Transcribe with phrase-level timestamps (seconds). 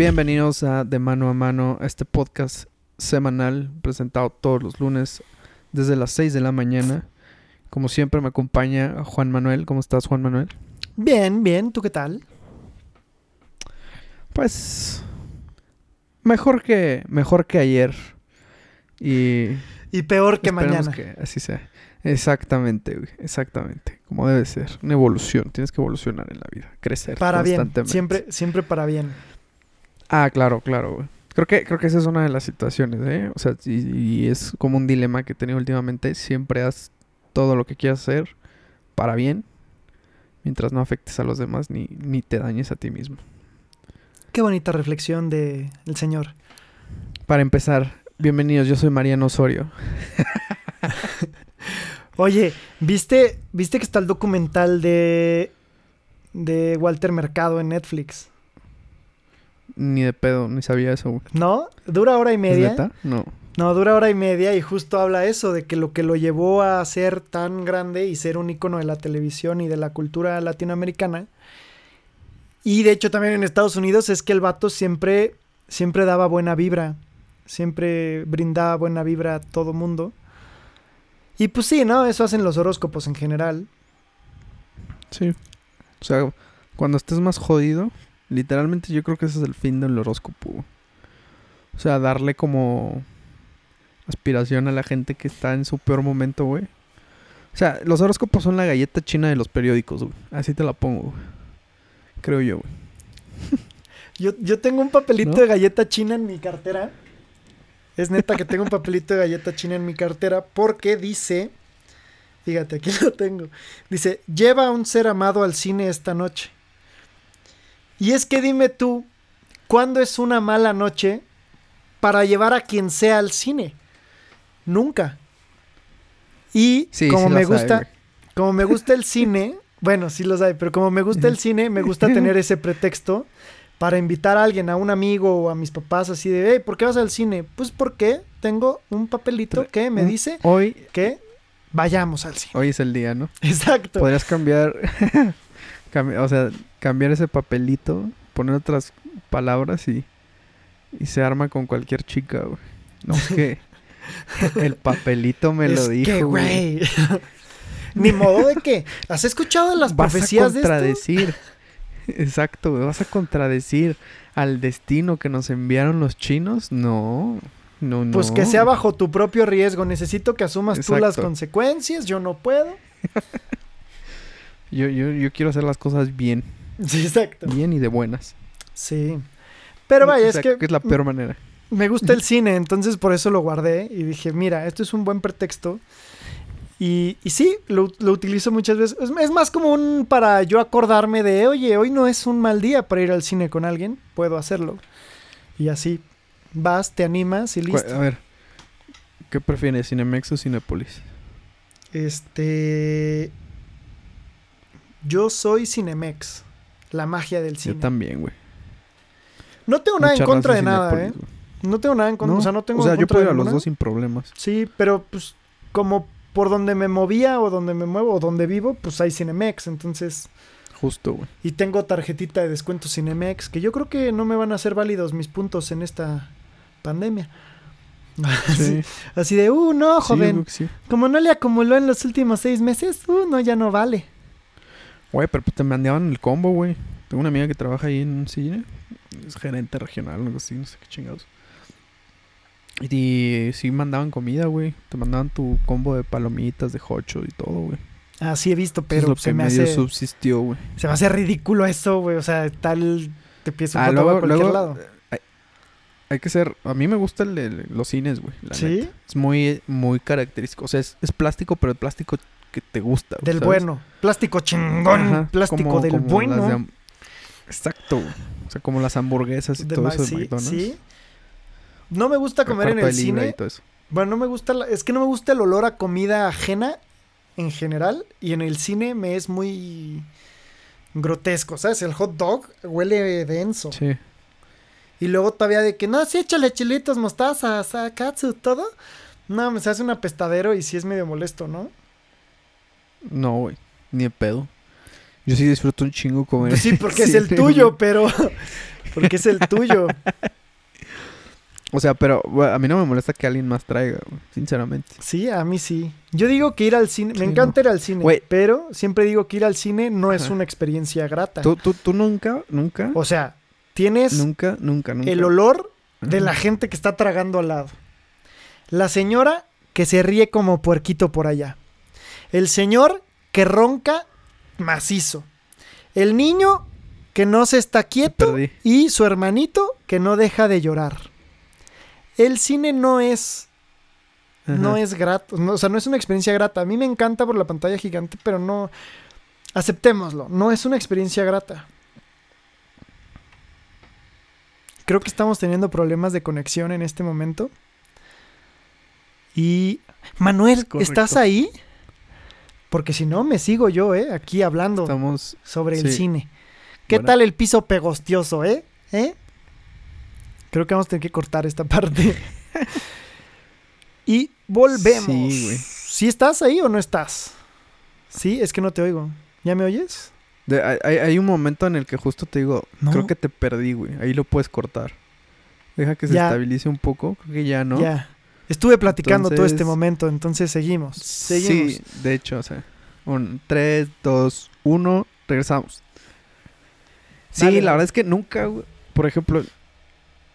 [0.00, 5.22] Bienvenidos a De Mano a Mano, este podcast semanal presentado todos los lunes
[5.72, 7.06] desde las 6 de la mañana.
[7.68, 9.66] Como siempre me acompaña Juan Manuel.
[9.66, 10.48] ¿Cómo estás, Juan Manuel?
[10.96, 11.70] Bien, bien.
[11.70, 12.24] ¿Tú qué tal?
[14.32, 15.04] Pues
[16.22, 17.94] mejor que mejor que ayer
[18.98, 19.48] y
[19.92, 20.92] y peor que mañana.
[20.92, 21.68] que así sea.
[22.02, 27.18] Exactamente, güey, exactamente, como debe ser, una evolución, tienes que evolucionar en la vida, crecer
[27.18, 29.10] Para bien, siempre siempre para bien.
[30.10, 31.08] Ah, claro, claro, güey.
[31.32, 33.30] Creo que, creo que esa es una de las situaciones, ¿eh?
[33.34, 36.16] O sea, y, y es como un dilema que he tenido últimamente.
[36.16, 36.90] Siempre haz
[37.32, 38.36] todo lo que quieras hacer
[38.96, 39.44] para bien,
[40.42, 43.16] mientras no afectes a los demás ni, ni te dañes a ti mismo.
[44.32, 46.34] Qué bonita reflexión de el señor.
[47.26, 49.70] Para empezar, bienvenidos, yo soy Mariano Osorio.
[52.16, 55.52] Oye, ¿viste viste que está el documental de
[56.32, 58.28] de Walter Mercado en Netflix?
[59.76, 61.22] Ni de pedo, ni sabía eso, güey.
[61.32, 61.68] ¿No?
[61.86, 62.70] Dura hora y ¿Es media.
[62.70, 62.92] neta?
[63.02, 63.24] No.
[63.56, 66.62] No, dura hora y media y justo habla eso, de que lo que lo llevó
[66.62, 70.40] a ser tan grande y ser un ícono de la televisión y de la cultura
[70.40, 71.26] latinoamericana.
[72.62, 75.34] Y de hecho también en Estados Unidos es que el vato siempre,
[75.68, 76.94] siempre daba buena vibra,
[77.44, 80.12] siempre brindaba buena vibra a todo mundo.
[81.36, 82.06] Y pues sí, ¿no?
[82.06, 83.66] Eso hacen los horóscopos en general.
[85.10, 85.30] Sí.
[86.00, 86.32] O sea,
[86.76, 87.90] cuando estés más jodido,
[88.30, 90.64] literalmente yo creo que ese es el fin del horóscopo.
[91.76, 93.02] O sea, darle como
[94.06, 96.64] aspiración a la gente que está en su peor momento, güey.
[97.52, 100.14] O sea, los horóscopos son la galleta china de los periódicos, güey.
[100.30, 101.22] Así te la pongo, güey.
[102.20, 103.60] Creo yo, güey.
[104.18, 105.36] Yo, yo tengo un papelito ¿No?
[105.40, 106.90] de galleta china en mi cartera.
[107.96, 111.50] Es neta que tengo un papelito de galleta china en mi cartera porque dice,
[112.44, 113.48] fíjate, aquí lo tengo.
[113.88, 116.50] Dice, lleva a un ser amado al cine esta noche.
[118.00, 119.04] Y es que dime tú,
[119.68, 121.20] ¿cuándo es una mala noche
[122.00, 123.74] para llevar a quien sea al cine?
[124.66, 125.18] Nunca.
[126.52, 127.86] Y Sí, como sí me gusta,
[128.34, 131.70] como me gusta el cine, bueno, sí los hay, pero como me gusta el cine,
[131.70, 133.26] me gusta tener ese pretexto
[133.78, 136.76] para invitar a alguien, a un amigo o a mis papás, así de, hey, ¿por
[136.76, 137.44] qué vas al cine?
[137.44, 141.18] Pues porque tengo un papelito que me Un- dice Hoy, que
[141.72, 142.52] vayamos al cine.
[142.54, 143.28] hoy es el día, ¿no?
[143.40, 144.00] Exacto.
[144.00, 144.74] Podrías cambiar,
[145.94, 148.92] cambi- o sea, cambiar ese papelito, poner otras
[149.30, 150.04] palabras y,
[150.98, 152.58] y se arma con cualquier chica, güey.
[153.06, 153.58] No, es que
[154.60, 156.80] el papelito me lo Es dijo, que, güey.
[157.94, 158.84] Ni modo de que.
[159.08, 160.68] ¿Has escuchado de las Vas profecías de esto?
[160.68, 161.34] contradecir.
[162.08, 162.84] Exacto, güey.
[162.84, 163.96] ¿Vas a contradecir
[164.34, 166.72] al destino que nos enviaron los chinos?
[166.72, 167.38] No,
[167.80, 168.12] no, no.
[168.12, 169.84] Pues que sea bajo tu propio riesgo.
[169.84, 171.22] Necesito que asumas tú las Exacto.
[171.22, 172.04] consecuencias.
[172.06, 172.66] Yo no puedo.
[174.72, 176.44] Yo, yo, yo quiero hacer las cosas bien.
[176.86, 177.46] Sí, exacto.
[177.46, 178.34] Bien y de buenas.
[178.74, 179.18] Sí.
[179.86, 181.36] Pero vaya, O es que es la peor manera.
[181.70, 185.04] me gusta el cine, entonces por eso lo guardé y dije, mira, esto es un
[185.04, 185.78] buen pretexto.
[186.78, 188.96] Y, y sí, lo, lo utilizo muchas veces.
[189.00, 192.62] Es, es más como un para yo acordarme de, oye, hoy no es un mal
[192.62, 194.78] día para ir al cine con alguien, puedo hacerlo.
[195.58, 196.00] Y así
[196.54, 197.94] vas, te animas y listo.
[197.94, 198.16] A ver,
[199.28, 201.02] ¿qué prefieres, Cinemex o Cinépolis?
[201.92, 203.30] Este.
[205.06, 206.44] Yo soy Cinemex,
[206.90, 207.74] la magia del cine.
[207.74, 208.32] Yo también, güey.
[209.66, 211.12] No tengo nada en contra de nada, ¿eh?
[211.62, 212.36] No tengo nada en contra.
[212.38, 214.32] O sea, no tengo o sea, en yo puedo ir a los dos sin problemas.
[214.36, 215.34] Sí, pero pues
[215.72, 219.66] como por donde me movía o donde me muevo o donde vivo, pues hay Cinemex,
[219.66, 220.28] entonces
[220.80, 221.28] Justo, güey.
[221.42, 224.74] y tengo tarjetita de descuento Cinemex, que yo creo que no me van a ser
[224.74, 226.30] válidos mis puntos en esta
[226.82, 227.28] pandemia.
[228.48, 228.82] Así, Sí.
[229.14, 230.68] así de, uh, no, joven, sí.
[230.88, 234.04] como no le acumuló en los últimos seis meses, uh, no, ya no vale.
[235.12, 236.76] Güey, pero pues te mandaban el combo, güey.
[237.08, 238.64] Tengo una amiga que trabaja ahí en un cine.
[239.26, 241.26] Es gerente regional, algo así, no sé qué chingados.
[242.80, 244.74] Y sí mandaban comida, güey.
[244.88, 247.78] Te mandaban tu combo de palomitas, de hocho y todo, güey.
[248.20, 250.58] Ah, sí he visto, pero es lo se que me medio hace subsistió, güey.
[250.76, 253.10] se me hace ridículo eso, güey, o sea, tal
[253.44, 254.78] te pides un Ah, luego- a cualquier luego, lado.
[256.10, 256.56] Hay, que ser...
[256.64, 257.34] A mí me gustan
[257.70, 258.34] los cines, güey.
[258.42, 258.64] la ¿Sí?
[258.66, 258.88] neta.
[259.08, 260.64] Es muy, muy característico.
[260.64, 262.16] O sea, es, es plástico, pero el plástico
[262.50, 263.16] que te gusta.
[263.22, 263.46] Del ¿sabes?
[263.46, 263.80] bueno.
[264.00, 265.00] Plástico chingón.
[265.00, 266.46] Ajá, plástico como- del como bueno.
[266.48, 266.64] de
[267.46, 268.08] Exacto, güey.
[268.46, 270.48] O sea, como las hamburguesas y De todo eso de McDonald's.
[270.50, 270.76] sí.
[271.90, 273.28] No me gusta comer en el cine.
[273.28, 273.62] y todo eso.
[273.88, 276.78] Bueno, no me gusta, la- es que no me gusta el olor a comida ajena
[277.36, 280.02] en general y en el cine me es muy
[280.94, 281.82] grotesco, ¿sabes?
[281.82, 283.70] El hot dog huele denso.
[283.72, 283.96] Sí.
[285.00, 288.64] Y luego todavía de que, no, sí, échale chilitos, mostaza, sa- katsu, todo.
[289.28, 291.70] No, me se hace un apestadero y sí es medio molesto, ¿no?
[293.10, 293.56] No, güey.
[293.92, 294.46] Ni de pedo.
[295.24, 296.50] Yo sí disfruto un chingo comer.
[296.50, 298.08] Pues sí, porque es el tuyo, pero.
[298.94, 299.86] Porque es el tuyo.
[301.72, 304.88] O sea, pero bueno, a mí no me molesta que alguien más traiga, güey, sinceramente.
[304.98, 305.92] Sí, a mí sí.
[306.10, 307.14] Yo digo que ir al cine.
[307.16, 308.04] Me encanta ir al cine.
[308.28, 311.42] Pero siempre digo que ir al cine no es una experiencia grata.
[311.42, 313.36] ¿Tú, tú, tú nunca, nunca, O sea,
[313.80, 315.10] tienes nunca, nunca, nunca?
[315.10, 315.72] el olor
[316.02, 316.26] de Ajá.
[316.26, 317.68] la gente que está tragando al lado.
[318.68, 321.56] La señora que se ríe como puerquito por allá.
[322.30, 324.06] El señor que ronca
[324.58, 325.24] macizo.
[325.94, 326.66] El niño
[327.14, 330.98] que no se está quieto y su hermanito que no deja de llorar.
[332.18, 333.48] El cine no es
[334.46, 336.60] no es grato, no, o sea, no es una experiencia grata.
[336.60, 338.70] A mí me encanta por la pantalla gigante, pero no
[339.54, 341.66] aceptémoslo, no es una experiencia grata.
[344.90, 347.48] Creo que estamos teniendo problemas de conexión en este momento.
[349.36, 349.78] Y
[350.18, 350.80] Manuel, Correcto.
[350.80, 351.48] ¿estás ahí?
[352.70, 355.36] Porque si no me sigo yo, eh, aquí hablando Estamos...
[355.44, 356.28] sobre el cine.
[356.88, 357.06] ¿Qué Bueno.
[357.06, 358.64] tal el piso pegostioso, eh?
[358.90, 359.14] ¿Eh?
[360.50, 362.16] Creo que vamos a tener que cortar esta parte.
[364.06, 365.06] y volvemos.
[365.32, 365.56] Sí, güey.
[365.56, 367.34] ¿Sí estás ahí o no estás?
[368.08, 369.08] Sí, es que no te oigo.
[369.44, 370.10] ¿Ya me oyes?
[370.50, 372.90] De- hay- un momento en el que justo te digo, No.
[372.90, 373.92] creo que te perdí, güey.
[374.00, 374.92] Ahí lo puedes cortar.
[375.76, 376.26] Deja que se Ya.
[376.26, 377.14] estabilice un poco.
[377.22, 377.80] Creo que ya, ¿no?
[377.80, 378.08] Ya.
[378.48, 380.96] Estuve platicando todo este momento, entonces seguimos.
[380.96, 381.74] Seguimos.
[381.74, 382.64] Sí, de hecho, o sea.
[383.06, 385.82] Un 3, 2, 1, regresamos.
[387.30, 389.44] Sí, Dale, la verdad es que nunca, güey, por ejemplo,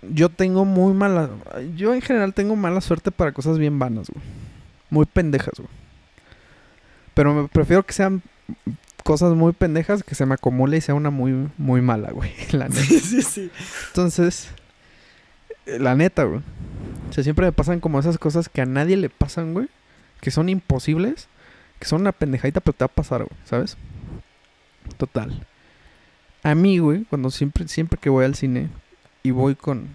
[0.02, 1.30] yo tengo muy mala.
[1.76, 4.24] Yo en general tengo mala suerte para cosas bien vanas, güey.
[4.90, 5.70] Muy pendejas, güey.
[7.14, 8.22] Pero me prefiero que sean
[9.06, 12.32] cosas muy pendejas que se me acumule y sea una muy, muy mala, güey.
[12.52, 12.82] La neta.
[12.82, 13.52] Sí, sí, sí.
[13.90, 14.50] Entonces,
[15.68, 16.42] eh, la neta, güey.
[17.10, 19.68] O sea, siempre me pasan como esas cosas que a nadie le pasan, güey.
[20.22, 21.28] Que son imposibles.
[21.80, 23.40] Que son una pendejadita, pero te va a pasar, güey.
[23.46, 23.78] ¿Sabes?
[24.98, 25.46] Total.
[26.42, 28.70] A mí, güey, cuando siempre, siempre que voy al cine
[29.22, 29.90] y voy con...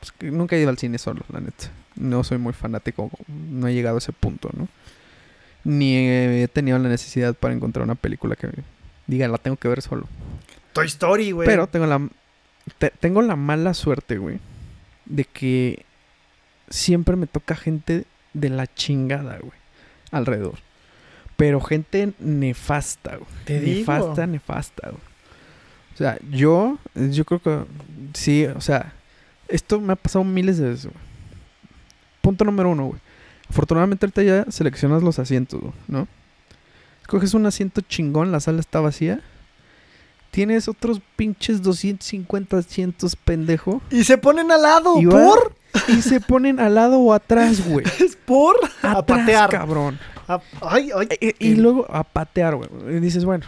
[0.00, 1.70] Pues nunca he ido al cine solo, la neta.
[1.94, 4.66] No soy muy fanático, no he llegado a ese punto, ¿no?
[5.64, 8.48] Ni he tenido la necesidad para encontrar una película que
[9.06, 10.06] diga, la tengo que ver solo.
[10.72, 11.46] Toy Story, güey.
[11.46, 12.06] Pero tengo la,
[12.78, 14.40] te- tengo la mala suerte, güey,
[15.06, 15.84] de que
[16.68, 19.52] siempre me toca gente de la chingada, güey,
[20.10, 20.58] alrededor.
[21.36, 23.28] Pero gente nefasta, güey.
[23.44, 23.78] Te digo.
[23.80, 25.02] nefasta, nefasta, güey.
[25.94, 27.64] O sea, yo, yo creo que
[28.14, 28.92] sí, o sea,
[29.48, 30.96] esto me ha pasado miles de veces, güey.
[32.20, 33.00] Punto número uno, güey.
[33.54, 36.08] Afortunadamente ahorita ya seleccionas los asientos, ¿no?
[37.06, 39.20] Coges un asiento chingón, la sala está vacía.
[40.32, 43.80] Tienes otros pinches 250 asientos, pendejo.
[43.92, 45.00] Y se ponen al lado.
[45.00, 45.54] Y va- ¿Por?
[45.86, 47.86] Y se ponen al lado o atrás, güey.
[48.00, 48.56] Es por.
[48.82, 49.50] a Atrás, patear.
[49.50, 50.00] cabrón.
[50.26, 51.06] A- Ay, ay.
[51.20, 52.68] E- e- Y, luego a patear, güey.
[52.96, 53.46] Y dices, bueno.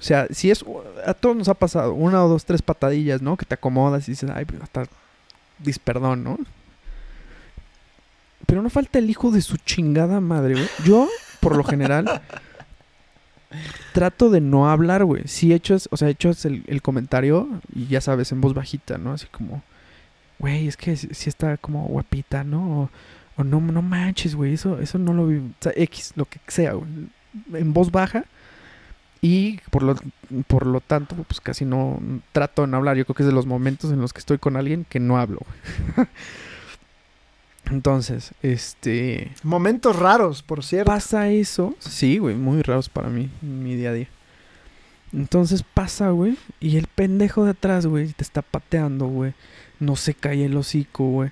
[0.00, 0.64] O sea, si es.
[1.06, 1.92] A todos nos ha pasado.
[1.92, 3.36] Una o dos, tres patadillas, ¿no?
[3.36, 4.86] Que te acomodas y dices, ay, pues, hasta.
[5.58, 6.38] Disperdón, ¿no?
[8.46, 10.68] Pero no falta el hijo de su chingada madre, güey.
[10.84, 11.08] Yo,
[11.40, 12.22] por lo general.
[13.92, 15.22] trato de no hablar, güey.
[15.26, 19.12] Si echas, o sea, echas el, el comentario y ya sabes, en voz bajita, ¿no?
[19.12, 19.62] Así como,
[20.38, 22.90] güey, es que si está como guapita, ¿no?
[23.36, 25.38] O, no, no manches, güey, eso, eso no lo vi.
[25.38, 26.88] O sea, X, lo que sea, güey.
[27.52, 28.24] En voz baja.
[29.20, 29.96] Y por lo,
[30.46, 31.98] por lo tanto, pues casi no
[32.32, 32.96] trato de no hablar.
[32.96, 35.18] Yo creo que es de los momentos en los que estoy con alguien que no
[35.18, 35.40] hablo,
[35.96, 36.06] güey.
[37.70, 39.32] Entonces, este.
[39.42, 40.90] Momentos raros, por cierto.
[40.92, 41.74] Pasa eso.
[41.78, 44.08] Sí, güey, muy raros para mí, en mi día a día.
[45.12, 49.32] Entonces pasa, güey, y el pendejo de atrás, güey, te está pateando, güey.
[49.80, 51.30] No se cae el hocico, güey.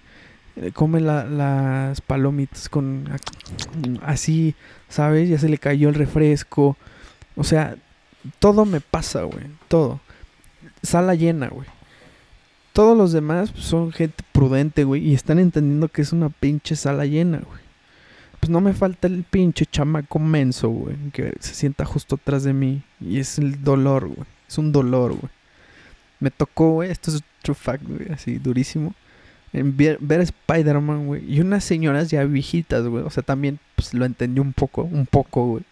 [0.56, 3.08] Eh, Come la- las palomitas con
[4.02, 4.54] así,
[4.88, 5.28] ¿sabes?
[5.28, 6.76] Ya se le cayó el refresco.
[7.36, 7.76] O sea,
[8.38, 9.46] todo me pasa, güey.
[9.68, 10.00] Todo.
[10.82, 11.66] Sala llena, güey.
[12.72, 15.06] Todos los demás pues, son gente prudente, güey.
[15.06, 17.60] Y están entendiendo que es una pinche sala llena, güey.
[18.40, 20.96] Pues no me falta el pinche chamaco menso, güey.
[21.12, 22.82] Que se sienta justo atrás de mí.
[23.00, 24.26] Y es el dolor, güey.
[24.48, 25.30] Es un dolor, güey.
[26.18, 26.90] Me tocó, güey.
[26.90, 28.10] Esto es true fact, güey.
[28.10, 28.94] Así, durísimo.
[29.52, 31.30] En ver, ver Spider-Man, güey.
[31.30, 33.04] Y unas señoras ya viejitas, güey.
[33.04, 34.82] O sea, también pues, lo entendí un poco.
[34.82, 35.64] Un poco, güey.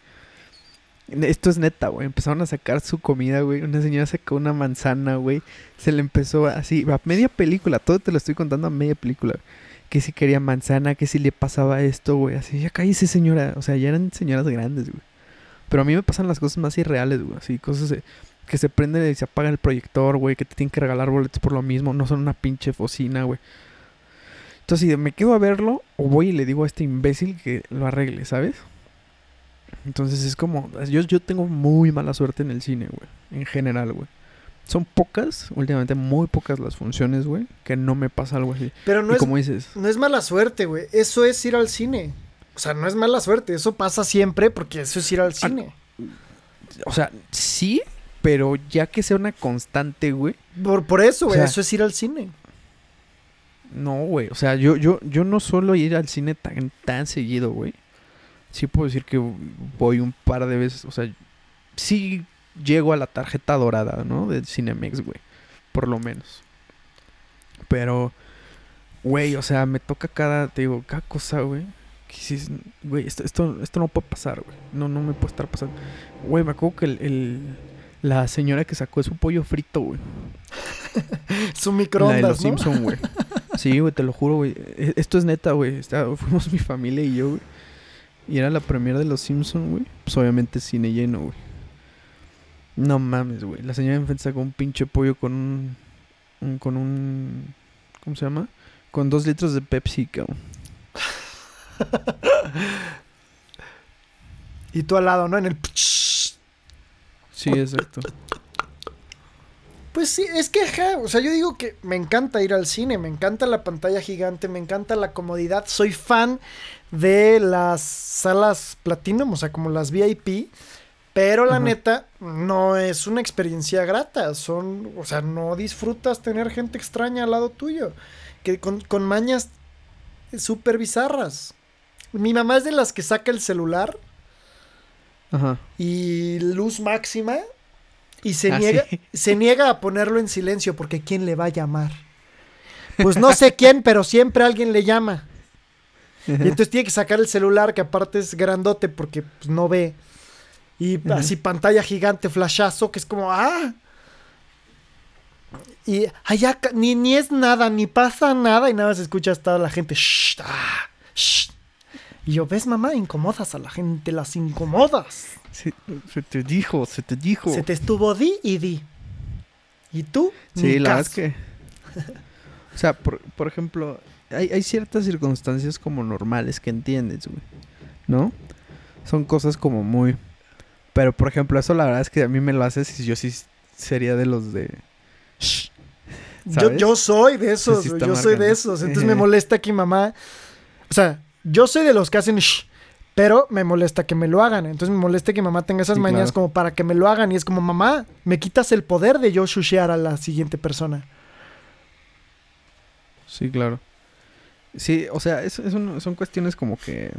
[1.11, 2.07] Esto es neta, güey.
[2.07, 3.62] Empezaron a sacar su comida, güey.
[3.62, 5.43] Una señora sacó una manzana, güey.
[5.76, 7.79] Se le empezó así, a media película.
[7.79, 9.35] Todo te lo estoy contando a media película.
[9.88, 12.37] Que si quería manzana, que si le pasaba esto, güey.
[12.37, 13.55] Así, ya cállese, señora.
[13.57, 15.02] O sea, ya eran señoras grandes, güey.
[15.69, 17.38] Pero a mí me pasan las cosas más irreales, güey.
[17.38, 17.95] Así, cosas
[18.47, 20.37] que se prende y se apaga el proyector, güey.
[20.37, 21.93] Que te tienen que regalar boletos por lo mismo.
[21.93, 23.40] No son una pinche focina, güey.
[24.61, 27.64] Entonces, si me quedo a verlo, o voy y le digo a este imbécil que
[27.71, 28.55] lo arregle, ¿sabes?
[29.87, 33.09] Entonces es como, yo, yo tengo muy mala suerte en el cine, güey,
[33.41, 34.07] en general, güey.
[34.67, 38.71] Son pocas, últimamente muy pocas las funciones, güey, que no me pasa algo así.
[38.85, 40.85] Pero no y es, como dices, no es mala suerte, güey.
[40.93, 42.12] Eso es ir al cine.
[42.55, 43.55] O sea, no es mala suerte.
[43.55, 45.75] Eso pasa siempre porque eso es ir al cine.
[46.87, 47.81] o sea, sí,
[48.23, 50.37] pero ya que sea una constante, güey.
[50.62, 51.39] Por, por eso, o güey.
[51.41, 52.29] sea- eso es ir al cine.
[53.73, 54.29] No, güey.
[54.31, 57.73] O sea, yo, yo, yo no suelo ir al cine tan, tan seguido, güey.
[58.50, 59.19] Sí puedo decir que
[59.78, 60.85] voy un par de veces.
[60.85, 61.11] O sea,
[61.76, 62.25] sí
[62.62, 64.26] llego a la tarjeta dorada, ¿no?
[64.26, 65.19] De Cinemex, güey.
[65.73, 66.42] Por lo menos.
[67.69, 68.12] Pero,
[69.04, 71.64] güey, o sea, me toca cada, te digo, cada cosa, güey.
[72.83, 74.57] Güey, esto, esto, esto no puede pasar, güey.
[74.73, 75.75] No, no me puede estar pasando.
[76.26, 77.57] Güey, me acuerdo que el, el-
[78.02, 80.00] la señora que sacó su pollo frito, güey.
[81.54, 82.49] Su La de microondas, los ¿no?
[82.59, 82.97] Simpson, güey.
[83.57, 84.54] Sí, güey, te lo juro, güey.
[84.57, 85.83] E- Esto es neta, güey.
[86.16, 87.40] Fuimos mi familia y yo, güey.
[88.29, 89.85] Y era la premiere de los Simpson, güey.
[90.05, 91.35] Pues obviamente cine lleno, güey.
[92.77, 93.62] No mames, güey.
[93.62, 95.77] La señora de enfrente sacó un pinche pollo con un,
[96.41, 97.55] un- con un
[98.05, 98.49] ¿cómo se llama?
[98.91, 100.39] Con dos litros de Pepsi, cabrón.
[104.73, 105.37] Y tú al lado, ¿no?
[105.37, 105.57] En el...
[105.75, 108.00] Sí, exacto.
[109.92, 112.97] Pues sí, es que, ajá, o sea, yo digo que me encanta ir al cine,
[112.97, 116.38] me encanta la pantalla gigante, me encanta la comodidad, soy fan
[116.92, 120.52] de las salas Platinum, o sea, como las VIP,
[121.12, 126.78] pero la neta no es una experiencia grata, son, o sea, no disfrutas tener gente
[126.78, 127.92] extraña al lado tuyo,
[128.44, 129.49] que con, con mañas
[130.38, 131.54] súper bizarras.
[132.12, 133.99] Mi mamá es de las que saca el celular
[135.32, 135.59] Ajá.
[135.78, 137.38] y luz máxima
[138.23, 139.00] y se Ah, niega sí.
[139.12, 141.91] se niega a ponerlo en silencio porque quién le va a llamar.
[142.97, 145.25] Pues no sé quién, pero siempre alguien le llama.
[146.27, 149.95] Y entonces tiene que sacar el celular que aparte es grandote porque pues, no ve.
[150.79, 153.73] Y así pantalla gigante, flashazo, que es como ah.
[155.87, 159.71] Y allá ni, ni es nada, ni pasa nada y nada más escuchas toda la
[159.71, 159.95] gente.
[159.95, 161.50] "Shh, ah, shh".
[162.27, 162.95] Y yo, ¿ves, mamá?
[162.95, 165.27] Incomodas a la gente, las incomodas.
[165.52, 165.75] Se,
[166.12, 167.52] se te dijo, se te dijo.
[167.52, 168.83] Se te estuvo di y di.
[169.92, 170.33] ¿Y tú?
[170.54, 171.35] Sí, la verdad es que.
[172.75, 177.40] O sea, por, por ejemplo, hay, hay ciertas circunstancias como normales que entiendes, güey.
[178.07, 178.33] ¿No?
[179.04, 180.16] Son cosas como muy.
[180.92, 183.16] Pero por ejemplo, eso la verdad es que a mí me lo haces y yo
[183.16, 183.33] sí
[183.76, 184.71] sería de los de.
[185.38, 185.71] Shh.
[186.45, 186.80] Yo, ¿sabes?
[186.80, 188.83] yo soy de esos, yo soy de esos.
[188.83, 190.14] Entonces me molesta que mamá.
[190.90, 192.66] O sea, yo soy de los que hacen shh,
[193.14, 194.67] pero me molesta que me lo hagan.
[194.67, 196.35] Entonces me molesta que mamá tenga esas Sí, mañas claro.
[196.35, 197.33] como para que me lo hagan.
[197.33, 201.05] Y es como, mamá, me quitas el poder de yo shushear a la siguiente persona.
[203.26, 203.79] Sí, claro.
[204.76, 207.11] Sí, o sea, es, es un- son cuestiones como que.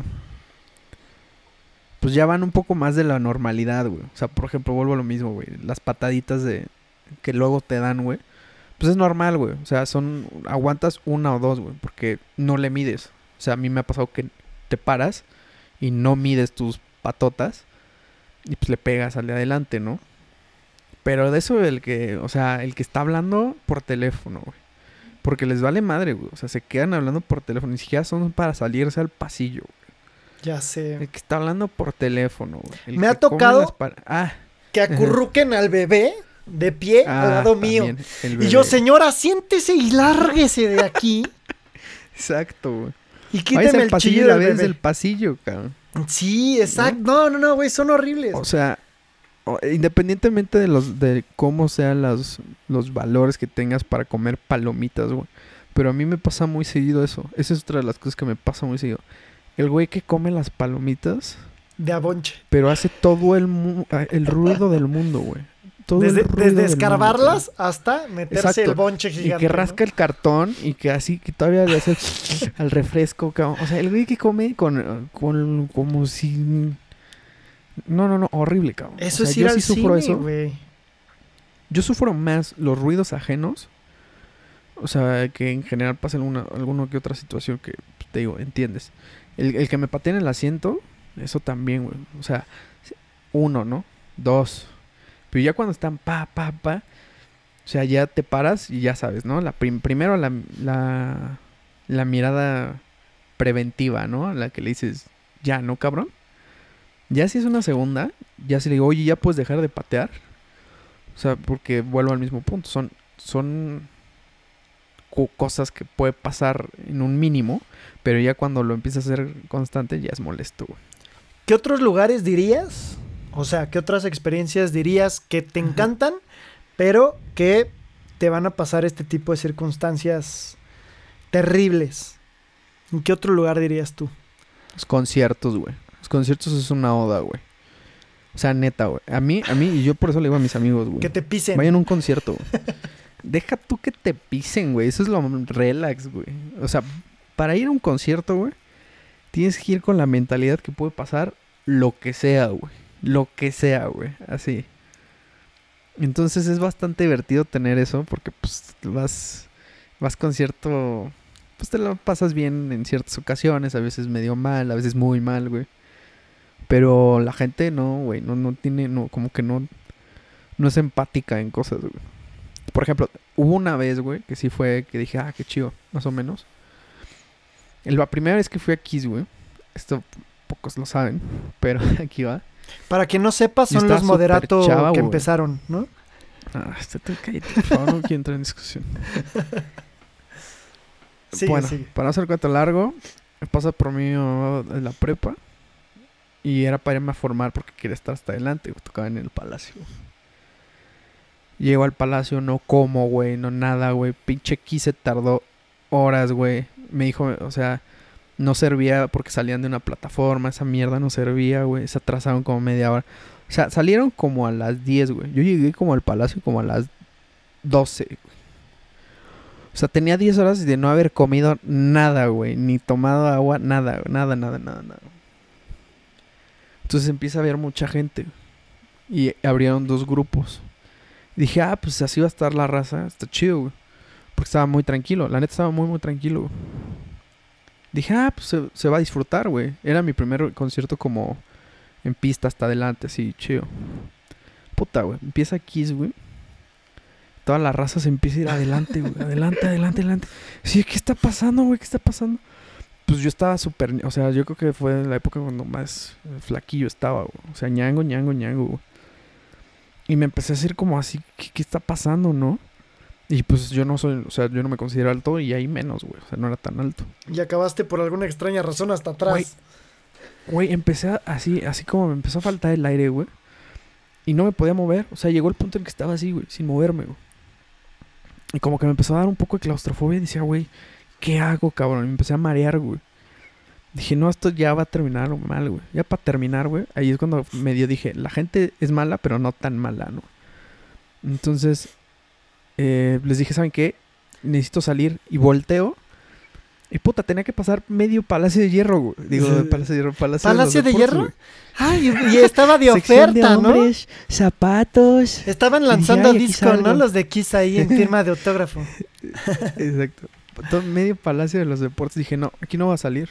[2.00, 4.01] Pues ya van un poco más de la normalidad, güey.
[4.01, 5.48] O sea, por ejemplo, vuelvo a lo mismo, güey.
[5.63, 6.65] Las pataditas de.
[7.21, 8.19] que luego te dan, güey.
[8.79, 9.53] Pues es normal, güey.
[9.62, 10.25] O sea, son.
[10.48, 11.75] aguantas una o dos, güey.
[11.81, 13.07] Porque no le mides.
[13.38, 14.25] O sea, a mí me ha pasado que
[14.69, 15.24] te paras
[15.81, 17.63] y no mides tus patotas.
[18.45, 20.00] Y pues le pegas al de adelante, ¿no?
[21.03, 22.15] Pero de eso el que.
[22.17, 24.57] O sea, el que está hablando por teléfono, güey.
[25.21, 26.29] Porque les vale madre, güey.
[26.31, 27.71] O sea, se quedan hablando por teléfono.
[27.73, 29.63] Ni siquiera son para salirse al pasillo.
[30.41, 30.95] Ya sé.
[30.95, 32.79] El que está hablando por teléfono, güey.
[32.88, 34.33] El Me ha tocado- Ah,
[34.71, 36.13] Que acurruquen al bebé
[36.47, 37.95] de pie ah, al lado mío.
[38.23, 41.23] Y yo, señora, siéntese y lárguese de aquí.
[42.15, 42.93] Exacto, güey.
[43.33, 44.53] Y al el pasillo chillo y la bebé.
[44.55, 45.73] del pasillo, cabrón.
[46.07, 47.00] Sí, exacto.
[47.03, 48.33] No, no, no, güey, son horribles.
[48.35, 48.79] O sea,
[49.71, 55.25] independientemente de los de cómo sean los, los valores que tengas para comer palomitas, güey.
[55.73, 57.29] Pero a mí me pasa muy seguido eso.
[57.38, 59.00] Esa es otra de las cosas que me pasa muy seguido.
[59.57, 61.38] El güey que come las palomitas,
[61.77, 62.35] De abonche.
[62.50, 65.41] pero hace todo el, mu- el ruido del mundo, güey.
[65.85, 68.71] Todo Desde, mundo, escarbarlas hasta meterse Exacto.
[68.71, 69.45] el bonche Y gigante.
[69.45, 69.55] que ¿no?
[69.55, 71.97] rasca el cartón y que así, que todavía le hace
[72.57, 73.57] al refresco, cabrón.
[73.61, 76.73] O sea, el güey que come con, con como si...
[77.88, 78.97] No, no, no, horrible, cabrón.
[79.00, 80.17] O Eso sea, es ir yo al sí sufro cine, eso.
[80.21, 80.53] güey.
[81.69, 83.69] Yo sufro más los ruidos ajenos.
[84.75, 88.39] O sea, que en general pasa alguna, alguna que otra situación que, pues, te digo,
[88.39, 88.91] entiendes.
[89.38, 90.79] El, el que me pateen el asiento,
[91.17, 91.95] eso también, güey.
[92.19, 92.45] O sea,
[93.31, 93.83] uno, ¿no?
[94.17, 94.67] Dos.
[95.31, 96.83] Pero ya cuando están pa, pa, pa.
[97.65, 99.41] O sea, ya te paras y ya sabes, ¿no?
[99.41, 101.39] La prim- primero la, la,
[101.88, 102.79] la mirada
[103.38, 104.33] preventiva, ¿no?
[104.33, 105.07] La que le dices,
[105.41, 106.09] ya, ¿no, cabrón?
[107.09, 108.11] Ya si es una segunda,
[108.47, 110.09] ya se le digo, oye, ya puedes dejar de patear.
[111.15, 112.69] O sea, porque vuelvo al mismo punto.
[112.69, 113.88] Son, son
[115.09, 117.61] co- cosas que puede pasar en un mínimo,
[118.03, 120.65] pero ya cuando lo empieza a hacer constante ya es molesto.
[121.45, 122.97] ¿Qué otros lugares dirías?
[123.33, 126.13] O sea, ¿qué otras experiencias dirías que te encantan,
[126.75, 127.71] pero que
[128.17, 130.57] te van a pasar este tipo de circunstancias
[131.29, 132.15] terribles?
[132.91, 134.09] ¿En qué otro lugar dirías tú?
[134.73, 135.73] Los conciertos, güey.
[136.00, 137.39] Los conciertos es una oda, güey.
[138.33, 139.01] O sea, neta, güey.
[139.07, 141.00] A mí, a mí, y yo por eso le digo a mis amigos, güey.
[141.00, 141.57] Que te pisen.
[141.57, 142.63] Vayan a un concierto, güey.
[143.23, 144.88] Deja tú que te pisen, güey.
[144.88, 146.25] Eso es lo relax, güey.
[146.61, 146.81] O sea,
[147.35, 148.53] para ir a un concierto, güey,
[149.31, 151.33] tienes que ir con la mentalidad que puede pasar
[151.65, 152.71] lo que sea, güey.
[153.01, 154.15] Lo que sea, güey.
[154.27, 154.65] Así.
[156.00, 159.48] Entonces es bastante divertido tener eso porque pues vas
[160.00, 161.12] vas concierto
[161.62, 165.22] pues te lo pasas bien en ciertas ocasiones, a veces medio mal, a veces muy
[165.22, 165.67] mal, güey.
[166.67, 169.67] Pero la gente no, güey, no, no tiene, no, como que no,
[170.58, 171.93] no es empática en cosas, güey.
[172.74, 176.08] Por ejemplo, hubo una vez, güey, que sí fue, que dije, ah, qué chido, más
[176.08, 176.48] o menos.
[177.84, 179.27] La primera vez que fui a Kiss, güey,
[179.75, 180.03] esto
[180.48, 181.22] pocos lo saben,
[181.60, 182.41] pero aquí va.
[182.87, 185.87] Para quien no sepa, son los moderatos que empezaron, ¿no?
[186.53, 188.83] Ah, este te cállate, por favor, no quiero entrar en discusión.
[191.47, 192.93] bueno, para no hacer cuento largo,
[193.51, 195.35] pasa por mí en la prepa
[196.43, 199.75] y era para irme a formar porque quería estar hasta adelante, tocaba en el palacio.
[201.59, 204.13] Llego al palacio, no como, güey, no nada, güey.
[204.13, 205.43] Pinche aquí se tardó
[205.91, 206.65] horas, güey.
[206.89, 207.81] Me dijo, o sea,
[208.41, 211.88] no servía porque salían de una plataforma, esa mierda no servía, güey.
[211.88, 213.05] Se atrasaron como media hora.
[213.48, 215.33] O sea, salieron como a las 10, güey.
[215.33, 216.88] Yo llegué como al palacio como a las
[217.63, 218.36] 12, güey.
[219.74, 222.55] O sea, tenía 10 horas de no haber comido nada, güey.
[222.57, 225.00] Ni tomado agua, nada, nada, nada, nada, nada.
[226.83, 228.25] Entonces empieza a haber mucha gente.
[229.10, 230.62] Y abrieron dos grupos.
[231.36, 233.07] dije, ah, pues así va a estar la raza.
[233.07, 233.71] Está chido, güey.
[234.36, 235.29] Porque estaba muy tranquilo.
[235.29, 236.50] La neta estaba muy, muy tranquilo.
[237.91, 239.74] Dije, ah, pues se, va a disfrutar, güey.
[239.83, 241.38] Era mi primer concierto como
[242.03, 243.63] en pista hasta adelante, así, chido.
[244.75, 245.19] Puta, güey.
[245.21, 246.13] Empieza Kiss, güey.
[247.43, 249.13] Toda la raza se empieza a ir adelante, güey.
[249.19, 250.27] Adelante, adelante, adelante.
[250.63, 251.77] Sí, ¿qué está pasando, güey?
[251.77, 252.39] ¿Qué está pasando?
[253.12, 256.88] pues yo estaba súper, o sea, yo creo que fue la época cuando más flaquillo
[256.88, 257.34] estaba, güey.
[257.51, 258.80] O sea, ñango, ñango, ñango, güey.
[260.08, 262.58] Y me empecé a decir como así, ¿qué, está pasando, no?
[263.32, 266.04] Y pues yo no soy, o sea, yo no me considero alto y ahí menos,
[266.04, 266.22] güey.
[266.22, 267.06] O sea, no era tan alto.
[267.32, 269.56] Y acabaste por alguna extraña razón hasta atrás.
[270.48, 273.28] Güey, empecé así, así como me empezó a faltar el aire, güey.
[274.26, 275.06] Y no me podía mover.
[275.12, 277.17] O sea, llegó el punto en que estaba así, güey, sin moverme, güey.
[278.52, 280.67] Y como que me empezó a dar un poco de claustrofobia y decía, güey,
[281.22, 282.04] ¿qué hago, cabrón?
[282.04, 283.00] Y me empecé a marear, güey.
[283.94, 285.82] Dije, no, esto ya va a terminar mal, güey.
[285.94, 286.86] Ya para terminar, güey.
[286.96, 290.22] Ahí es cuando medio dije, la gente es mala, pero no tan mala, ¿no?
[291.24, 291.96] Entonces,
[292.84, 293.96] eh, les dije, ¿saben qué?
[294.44, 295.96] Necesito salir y volteo.
[296.89, 299.15] Y puta, tenía que pasar medio Palacio de Hierro, güey.
[299.30, 301.32] Digo, Palacio de Hierro, Palacio, ¿Palacio de, Hierro.
[301.78, 303.74] Ay, y, estaba de oferta, ¿no?
[304.28, 305.48] zapatos.
[305.48, 306.94] Estaban lanzando disco, ¿no?
[306.94, 308.82] Los de Kiss ahí en firma de autógrafo.
[309.78, 310.28] Exacto
[310.86, 312.15] medio palacio de los deportes.
[312.15, 313.30] Dije, no, aquí no va a salir.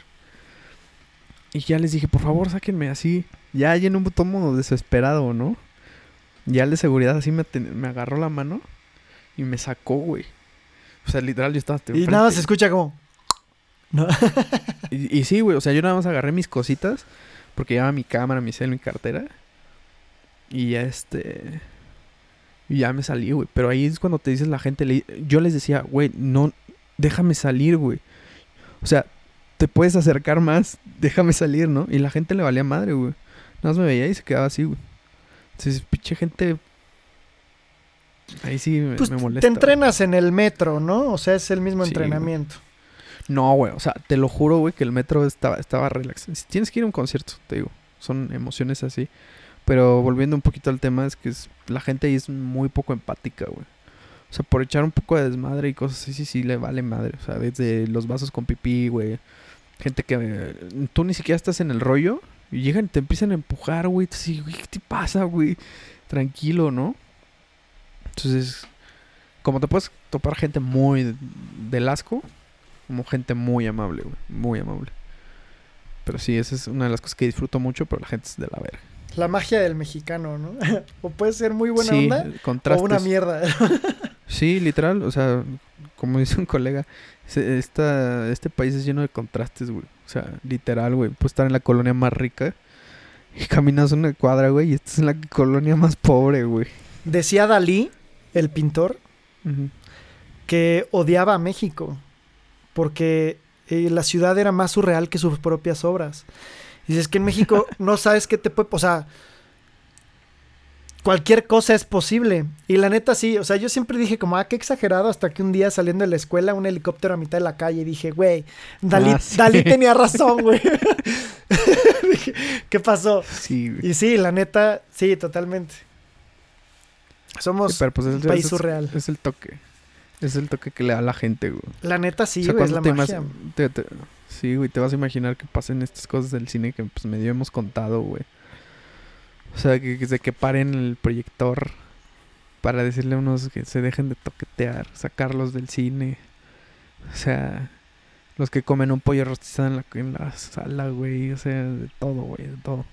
[1.53, 3.25] Y ya les dije, por favor, sáquenme así.
[3.53, 5.57] Ya en un tomo desesperado, ¿no?
[6.47, 8.61] Ya el de seguridad así me, me agarró la mano
[9.37, 10.25] y me sacó, güey.
[11.07, 11.81] O sea, literal, yo estaba...
[11.95, 12.99] Y nada más se escucha como...
[13.91, 14.07] No.
[14.91, 17.05] y, y, sí, güey, o sea, yo nada más agarré mis cositas
[17.55, 19.25] porque llevaba mi cámara, mi cel, mi cartera.
[20.51, 21.61] Y ya este...
[22.69, 23.49] Y ya me salí, güey.
[23.53, 25.05] Pero ahí es cuando te dices la gente...
[25.27, 26.53] Yo les decía, güey, no,
[26.99, 27.99] déjame salir, güey.
[28.83, 29.07] O sea,
[29.57, 31.87] te puedes acercar más, déjame salir, ¿no?
[31.91, 33.15] Y la gente le valía madre, güey.
[33.63, 34.79] Nada más me veía y se quedaba así, güey.
[35.53, 36.57] Entonces, pinche gente.
[38.43, 39.41] Ahí sí me, pues molesta.
[39.41, 41.13] Te entrenas en el metro, ¿no?
[41.13, 42.57] O sea, es el mismo entrenamiento.
[43.29, 43.73] No, güey.
[43.73, 46.27] O sea, te lo juro, güey, que el metro estaba, estaba relax.
[46.33, 47.71] Si tienes que ir a un concierto, te digo.
[47.99, 49.09] Son emociones así.
[49.65, 51.33] Pero volviendo un poquito al tema, es que
[51.69, 53.67] la gente ahí es muy poco empática, güey.
[54.31, 56.83] O sea, por echar un poco de desmadre y cosas así, sí, sí, le vale
[56.83, 57.13] madre.
[57.21, 59.19] O sea, desde los vasos con pipí, güey.
[59.81, 60.55] Gente que
[60.93, 64.09] tú ni siquiera estás en el rollo y llegan y te empiezan a empujar, güey.
[64.43, 65.57] Güey, ¿qué te pasa, güey?
[66.09, 66.95] Tranquilo, ¿no?
[68.25, 68.67] Entonces,
[69.43, 71.17] como te puedes topar gente muy
[71.71, 72.23] del asco,
[72.87, 74.17] como gente muy amable, güey.
[74.29, 74.91] Muy amable.
[76.05, 78.37] Pero sí, esa es una de las cosas que disfruto mucho, pero la gente es
[78.37, 78.81] de la verga.
[79.17, 80.53] La magia del mexicano, ¿no?
[81.03, 82.27] o puede ser muy buena onda
[82.77, 83.43] o una mierda.
[84.27, 85.45] sí, literal, o sea,
[85.97, 86.87] como dice un colega,
[87.37, 89.85] esta, este país es lleno de contrastes, güey.
[89.85, 91.11] O sea, literal, güey.
[91.11, 92.55] Puedes estar en la colonia más rica
[93.37, 96.67] y caminas una cuadra, güey, y estás en la colonia más pobre, güey.
[97.05, 97.91] Decía Dalí,
[98.35, 98.99] el pintor,
[100.47, 101.97] que odiaba a México
[102.73, 103.39] porque
[103.69, 106.25] eh, la ciudad era más surreal que sus propias obras.
[106.87, 108.69] Dices que en México no sabes qué te puede.
[108.73, 109.07] O sea,
[111.03, 112.47] cualquier cosa es posible.
[112.69, 115.43] Y la neta sí, o sea, yo siempre dije como, ah, qué exagerado, hasta que
[115.43, 118.11] un día saliendo de la escuela, un helicóptero a mitad de la calle, y dije,
[118.13, 118.45] güey,
[118.81, 119.37] Dalí, Ah, sí.
[119.37, 120.61] Dalí tenía razón, güey.
[122.11, 122.35] Dije,
[122.69, 123.23] ¿Qué pasó?
[123.23, 123.91] Sí, güey.
[123.91, 125.75] Y sí, la neta, sí, totalmente.
[127.39, 128.91] Somos Sí, pero pues es, país es- surreal.
[128.95, 129.59] Es el toque.
[130.21, 131.63] Es el toque que le da a la gente, güey.
[131.83, 133.21] La neta sí, O sea, güey, es la te magia.
[133.21, 133.87] imas- te- te-
[134.29, 137.31] sí, güey, te vas a imaginar que pasen estas cosas del cine que pues medio
[137.31, 138.23] hemos contado, güey.
[139.55, 141.71] O sea, que, que que paren el proyector
[142.61, 146.19] para decirle a unos que se dejen de toquetear, sacarlos del cine.
[147.13, 147.71] O sea,
[148.37, 151.33] los que comen un pollo rostizado en la, en la sala, güey.
[151.33, 152.85] O sea, de todo, güey, de todo.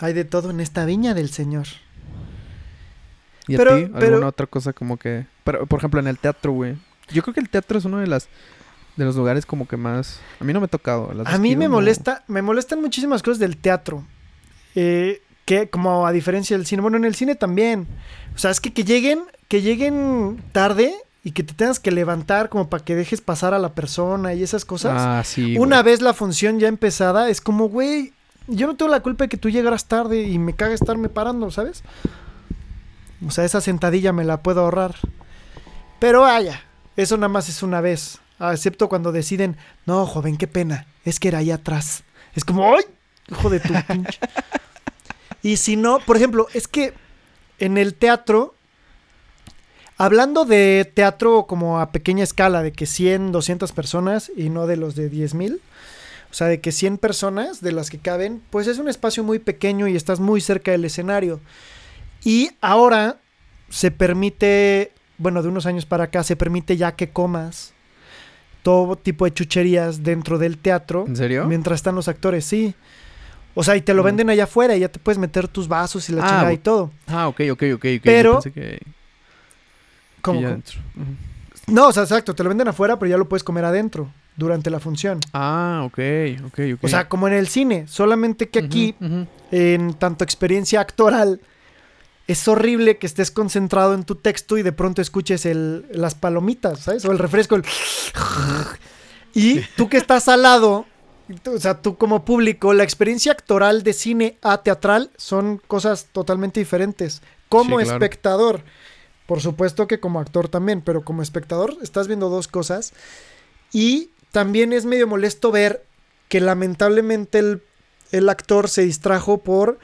[0.00, 1.66] Hay de todo en esta viña del Señor.
[3.52, 3.82] ¿Y Pero- a ti?
[3.84, 5.26] ¿Alguna pero- otra cosa como que...?
[5.44, 6.76] Pero, por ejemplo, en el teatro, güey.
[7.12, 8.28] Yo creo que el teatro es uno de las...
[8.96, 10.20] De los lugares como que más...
[10.40, 11.12] A mí no me ha tocado.
[11.14, 11.72] las A mí me no.
[11.72, 14.04] molesta, me molestan muchísimas cosas del teatro.
[14.74, 16.82] Eh, que como a diferencia del cine.
[16.82, 17.86] Bueno, en el cine también.
[18.34, 20.92] O sea, es que, que lleguen, que lleguen tarde
[21.24, 24.42] y que te tengas que levantar como para que dejes pasar a la persona y
[24.42, 24.92] esas cosas.
[24.96, 28.12] Ah, sí, Una vez la función ya empezada, es como, güey,
[28.48, 31.50] yo no tengo la culpa de que tú llegaras tarde y me caga estarme parando,
[31.50, 31.82] ¿sabes?
[33.26, 34.94] O sea, esa sentadilla me la puedo ahorrar.
[35.98, 36.62] Pero vaya,
[36.96, 38.18] eso nada más es una vez.
[38.40, 42.04] Excepto cuando deciden, no, joven, qué pena, es que era ahí atrás.
[42.34, 42.84] Es como, ¡ay!
[43.30, 44.18] Hijo de tu pinche.
[45.42, 46.92] Y si no, por ejemplo, es que
[47.58, 48.54] en el teatro,
[49.96, 54.76] hablando de teatro como a pequeña escala, de que 100, 200 personas y no de
[54.76, 55.62] los de 10 mil,
[56.30, 59.38] o sea, de que 100 personas de las que caben, pues es un espacio muy
[59.38, 61.40] pequeño y estás muy cerca del escenario.
[62.24, 63.16] Y ahora
[63.68, 67.72] se permite, bueno, de unos años para acá, se permite ya que comas
[68.62, 71.04] todo tipo de chucherías dentro del teatro.
[71.06, 71.46] ¿En serio?
[71.46, 72.74] Mientras están los actores, sí.
[73.54, 74.06] O sea, y te lo Mm.
[74.06, 76.58] venden allá afuera y ya te puedes meter tus vasos y la Ah, chingada y
[76.58, 76.90] todo.
[77.06, 77.84] Ah, ok, ok, ok.
[77.96, 78.00] ok.
[78.04, 78.80] Pero- Yo pensé que, que
[80.22, 80.58] ¿Cómo, ya.
[81.66, 84.70] No, o sea, exacto, te lo venden afuera, pero ya lo puedes comer adentro durante
[84.70, 85.20] la función.
[85.32, 85.98] Ah, ok,
[86.46, 86.78] ok, ok.
[86.84, 88.94] O sea, como en el cine, solamente que aquí,
[89.50, 91.40] en tanto experiencia actoral,
[92.30, 96.80] es horrible que estés concentrado en tu texto y de pronto escuches el, las palomitas,
[96.80, 97.04] ¿sabes?
[97.04, 97.64] O el refresco, el...
[99.34, 100.86] Y tú que estás al lado,
[101.46, 106.60] o sea, tú como público, la experiencia actoral de cine a teatral son cosas totalmente
[106.60, 107.22] diferentes.
[107.48, 108.04] Como Sí, claro.
[108.04, 108.62] espectador,
[109.26, 112.92] por supuesto que como actor también, pero como espectador estás viendo dos cosas.
[113.72, 115.84] Y también es medio molesto ver
[116.28, 117.62] que lamentablemente el,
[118.12, 119.78] el actor se distrajo por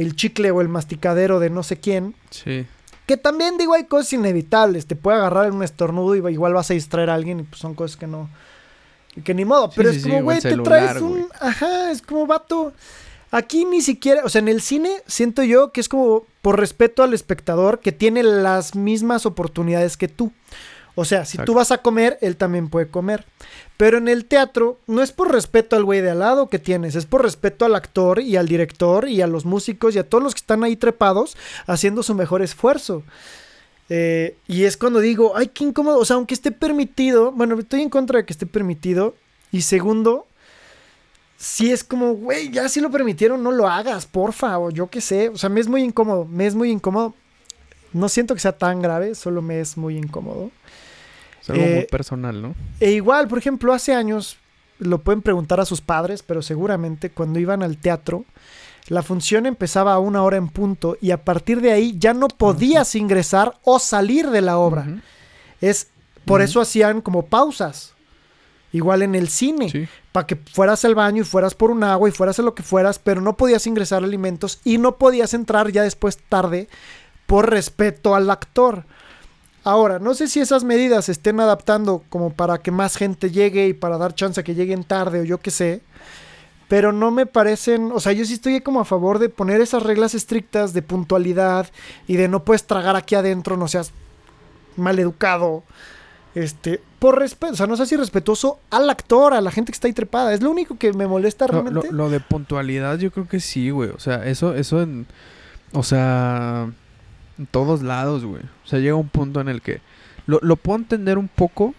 [0.00, 2.14] el chicle o el masticadero de no sé quién.
[2.30, 2.66] Sí.
[3.06, 4.86] Que también digo, hay cosas inevitables.
[4.86, 7.60] Te puede agarrar en un estornudo y igual vas a distraer a alguien y pues
[7.60, 8.30] son cosas que no.
[9.24, 9.70] Que ni modo.
[9.74, 11.26] Pero sí, es sí, como, güey, te traes un.
[11.40, 12.72] Ajá, es como vato.
[13.30, 14.24] Aquí ni siquiera.
[14.24, 17.92] O sea, en el cine siento yo que es como por respeto al espectador que
[17.92, 20.32] tiene las mismas oportunidades que tú.
[21.00, 23.24] O sea, si tú vas a comer, él también puede comer.
[23.78, 26.94] Pero en el teatro no es por respeto al güey de al lado que tienes,
[26.94, 30.22] es por respeto al actor y al director y a los músicos y a todos
[30.22, 33.02] los que están ahí trepados haciendo su mejor esfuerzo.
[33.88, 35.98] Eh, y es cuando digo, ay, qué incómodo.
[36.00, 39.14] O sea, aunque esté permitido, bueno, estoy en contra de que esté permitido.
[39.52, 40.26] Y segundo,
[41.38, 45.00] si es como, güey, ya si lo permitieron, no lo hagas, porfa, o yo qué
[45.00, 45.30] sé.
[45.30, 47.14] O sea, me es muy incómodo, me es muy incómodo.
[47.94, 50.50] No siento que sea tan grave, solo me es muy incómodo.
[51.40, 52.54] Es algo muy Eh, personal, ¿no?
[52.80, 54.36] E igual, por ejemplo, hace años,
[54.78, 58.24] lo pueden preguntar a sus padres, pero seguramente cuando iban al teatro,
[58.88, 62.28] la función empezaba a una hora en punto y a partir de ahí ya no
[62.28, 64.86] podías ingresar o salir de la obra.
[65.60, 65.88] Es
[66.24, 67.94] por eso hacían como pausas.
[68.72, 69.88] Igual en el cine, Sí.
[70.12, 72.62] para que fueras al baño y fueras por un agua y fueras a lo que
[72.62, 76.68] fueras, pero no podías ingresar alimentos y no podías entrar ya después tarde
[77.26, 78.84] por respeto al actor.
[79.70, 83.68] Ahora, no sé si esas medidas se estén adaptando como para que más gente llegue
[83.68, 85.80] y para dar chance a que lleguen tarde o yo qué sé.
[86.68, 89.82] Pero no me parecen, o sea, yo sí estoy como a favor de poner esas
[89.82, 91.68] reglas estrictas de puntualidad
[92.08, 93.92] y de no puedes tragar aquí adentro, no seas
[94.76, 95.62] mal educado.
[96.34, 99.74] Este, por respeto, o sea, no sé si respetuoso al actor, a la gente que
[99.76, 100.32] está ahí trepada.
[100.32, 101.92] Es lo único que me molesta Lo, lo- realmente.
[101.92, 103.90] lo de puntualidad yo creo que sí, güey.
[103.90, 105.06] O sea, eso, eso en...
[105.72, 106.70] O sea...
[107.40, 108.42] En todos lados, güey.
[108.42, 109.80] O sea, llega un punto en el que...
[110.26, 111.74] Lo, lo puedo entender un poco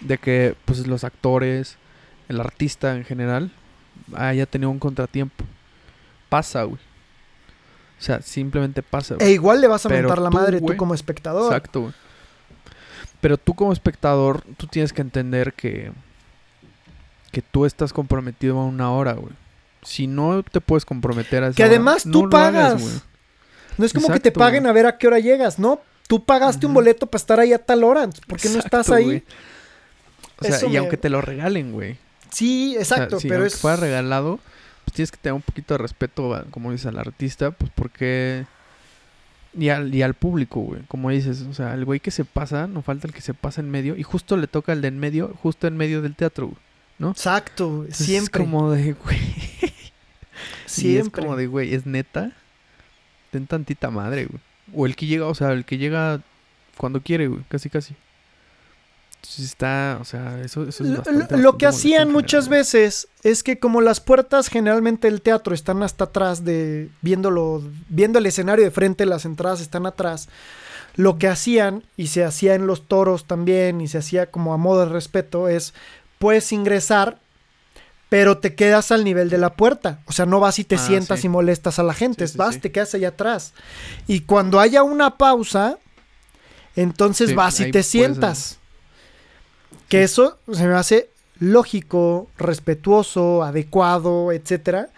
[0.00, 1.76] de que, pues, los actores,
[2.28, 3.52] el artista en general,
[4.16, 5.44] haya tenido un contratiempo.
[6.28, 6.80] Pasa, güey.
[8.00, 9.28] O sea, simplemente pasa, güey.
[9.28, 11.52] E igual le vas a Pero mentar la tú, madre güey, tú como espectador.
[11.52, 11.92] Exacto, güey.
[13.20, 15.92] Pero tú como espectador, tú tienes que entender que...
[17.30, 19.32] Que tú estás comprometido a una hora, güey.
[19.82, 21.56] Si no te puedes comprometer a eso.
[21.56, 23.04] Que además tú pagas.
[23.78, 25.80] No es como que te paguen a ver a qué hora llegas, ¿no?
[26.08, 28.08] Tú pagaste un boleto para estar ahí a tal hora.
[28.26, 29.24] ¿Por qué no estás ahí?
[30.38, 31.96] O sea, y aunque te lo regalen, güey.
[32.30, 33.56] Sí, exacto, pero es...
[33.56, 34.38] fuera regalado,
[34.84, 38.44] pues tienes que tener un poquito de respeto, como dices, al artista, pues porque...
[39.58, 42.66] Y al, y al público, güey, como dices, o sea, el güey que se pasa,
[42.66, 44.98] no falta el que se pasa en medio, y justo le toca el de en
[44.98, 46.52] medio, justo en medio del teatro,
[46.98, 47.12] ¿no?
[47.12, 48.42] Exacto, siempre.
[48.42, 49.18] Es como de, güey.
[50.66, 51.00] siempre.
[51.00, 52.32] es como de, güey, es neta.
[53.36, 54.40] Ten tantita madre, güey.
[54.74, 56.22] O el que llega, o sea, el que llega
[56.78, 57.94] cuando quiere, güey, casi, casi
[59.38, 64.00] está, o sea, eso, es bastante, Lo, que hacían muchas veces es que como las
[64.00, 69.24] puertas generalmente del teatro están hasta atrás de viéndolo, viendo el escenario de frente, las
[69.26, 70.28] entradas están atrás.
[70.94, 74.56] Lo que hacían y se hacía en los toros también y se hacía como a
[74.56, 75.74] modo de respeto es
[76.18, 77.18] puedes ingresar
[78.08, 80.00] pero te quedas al nivel de la puerta.
[80.06, 82.24] O sea, no vas y te ah, sientas y molestas a la gente.
[82.36, 83.52] vas, te quedas allá atrás.
[84.06, 85.78] Y cuando haya una pausa,
[86.76, 88.58] entonces vas y te sientas.
[89.88, 94.90] Que eso se me hace lógico, respetuoso, adecuado, etcétera.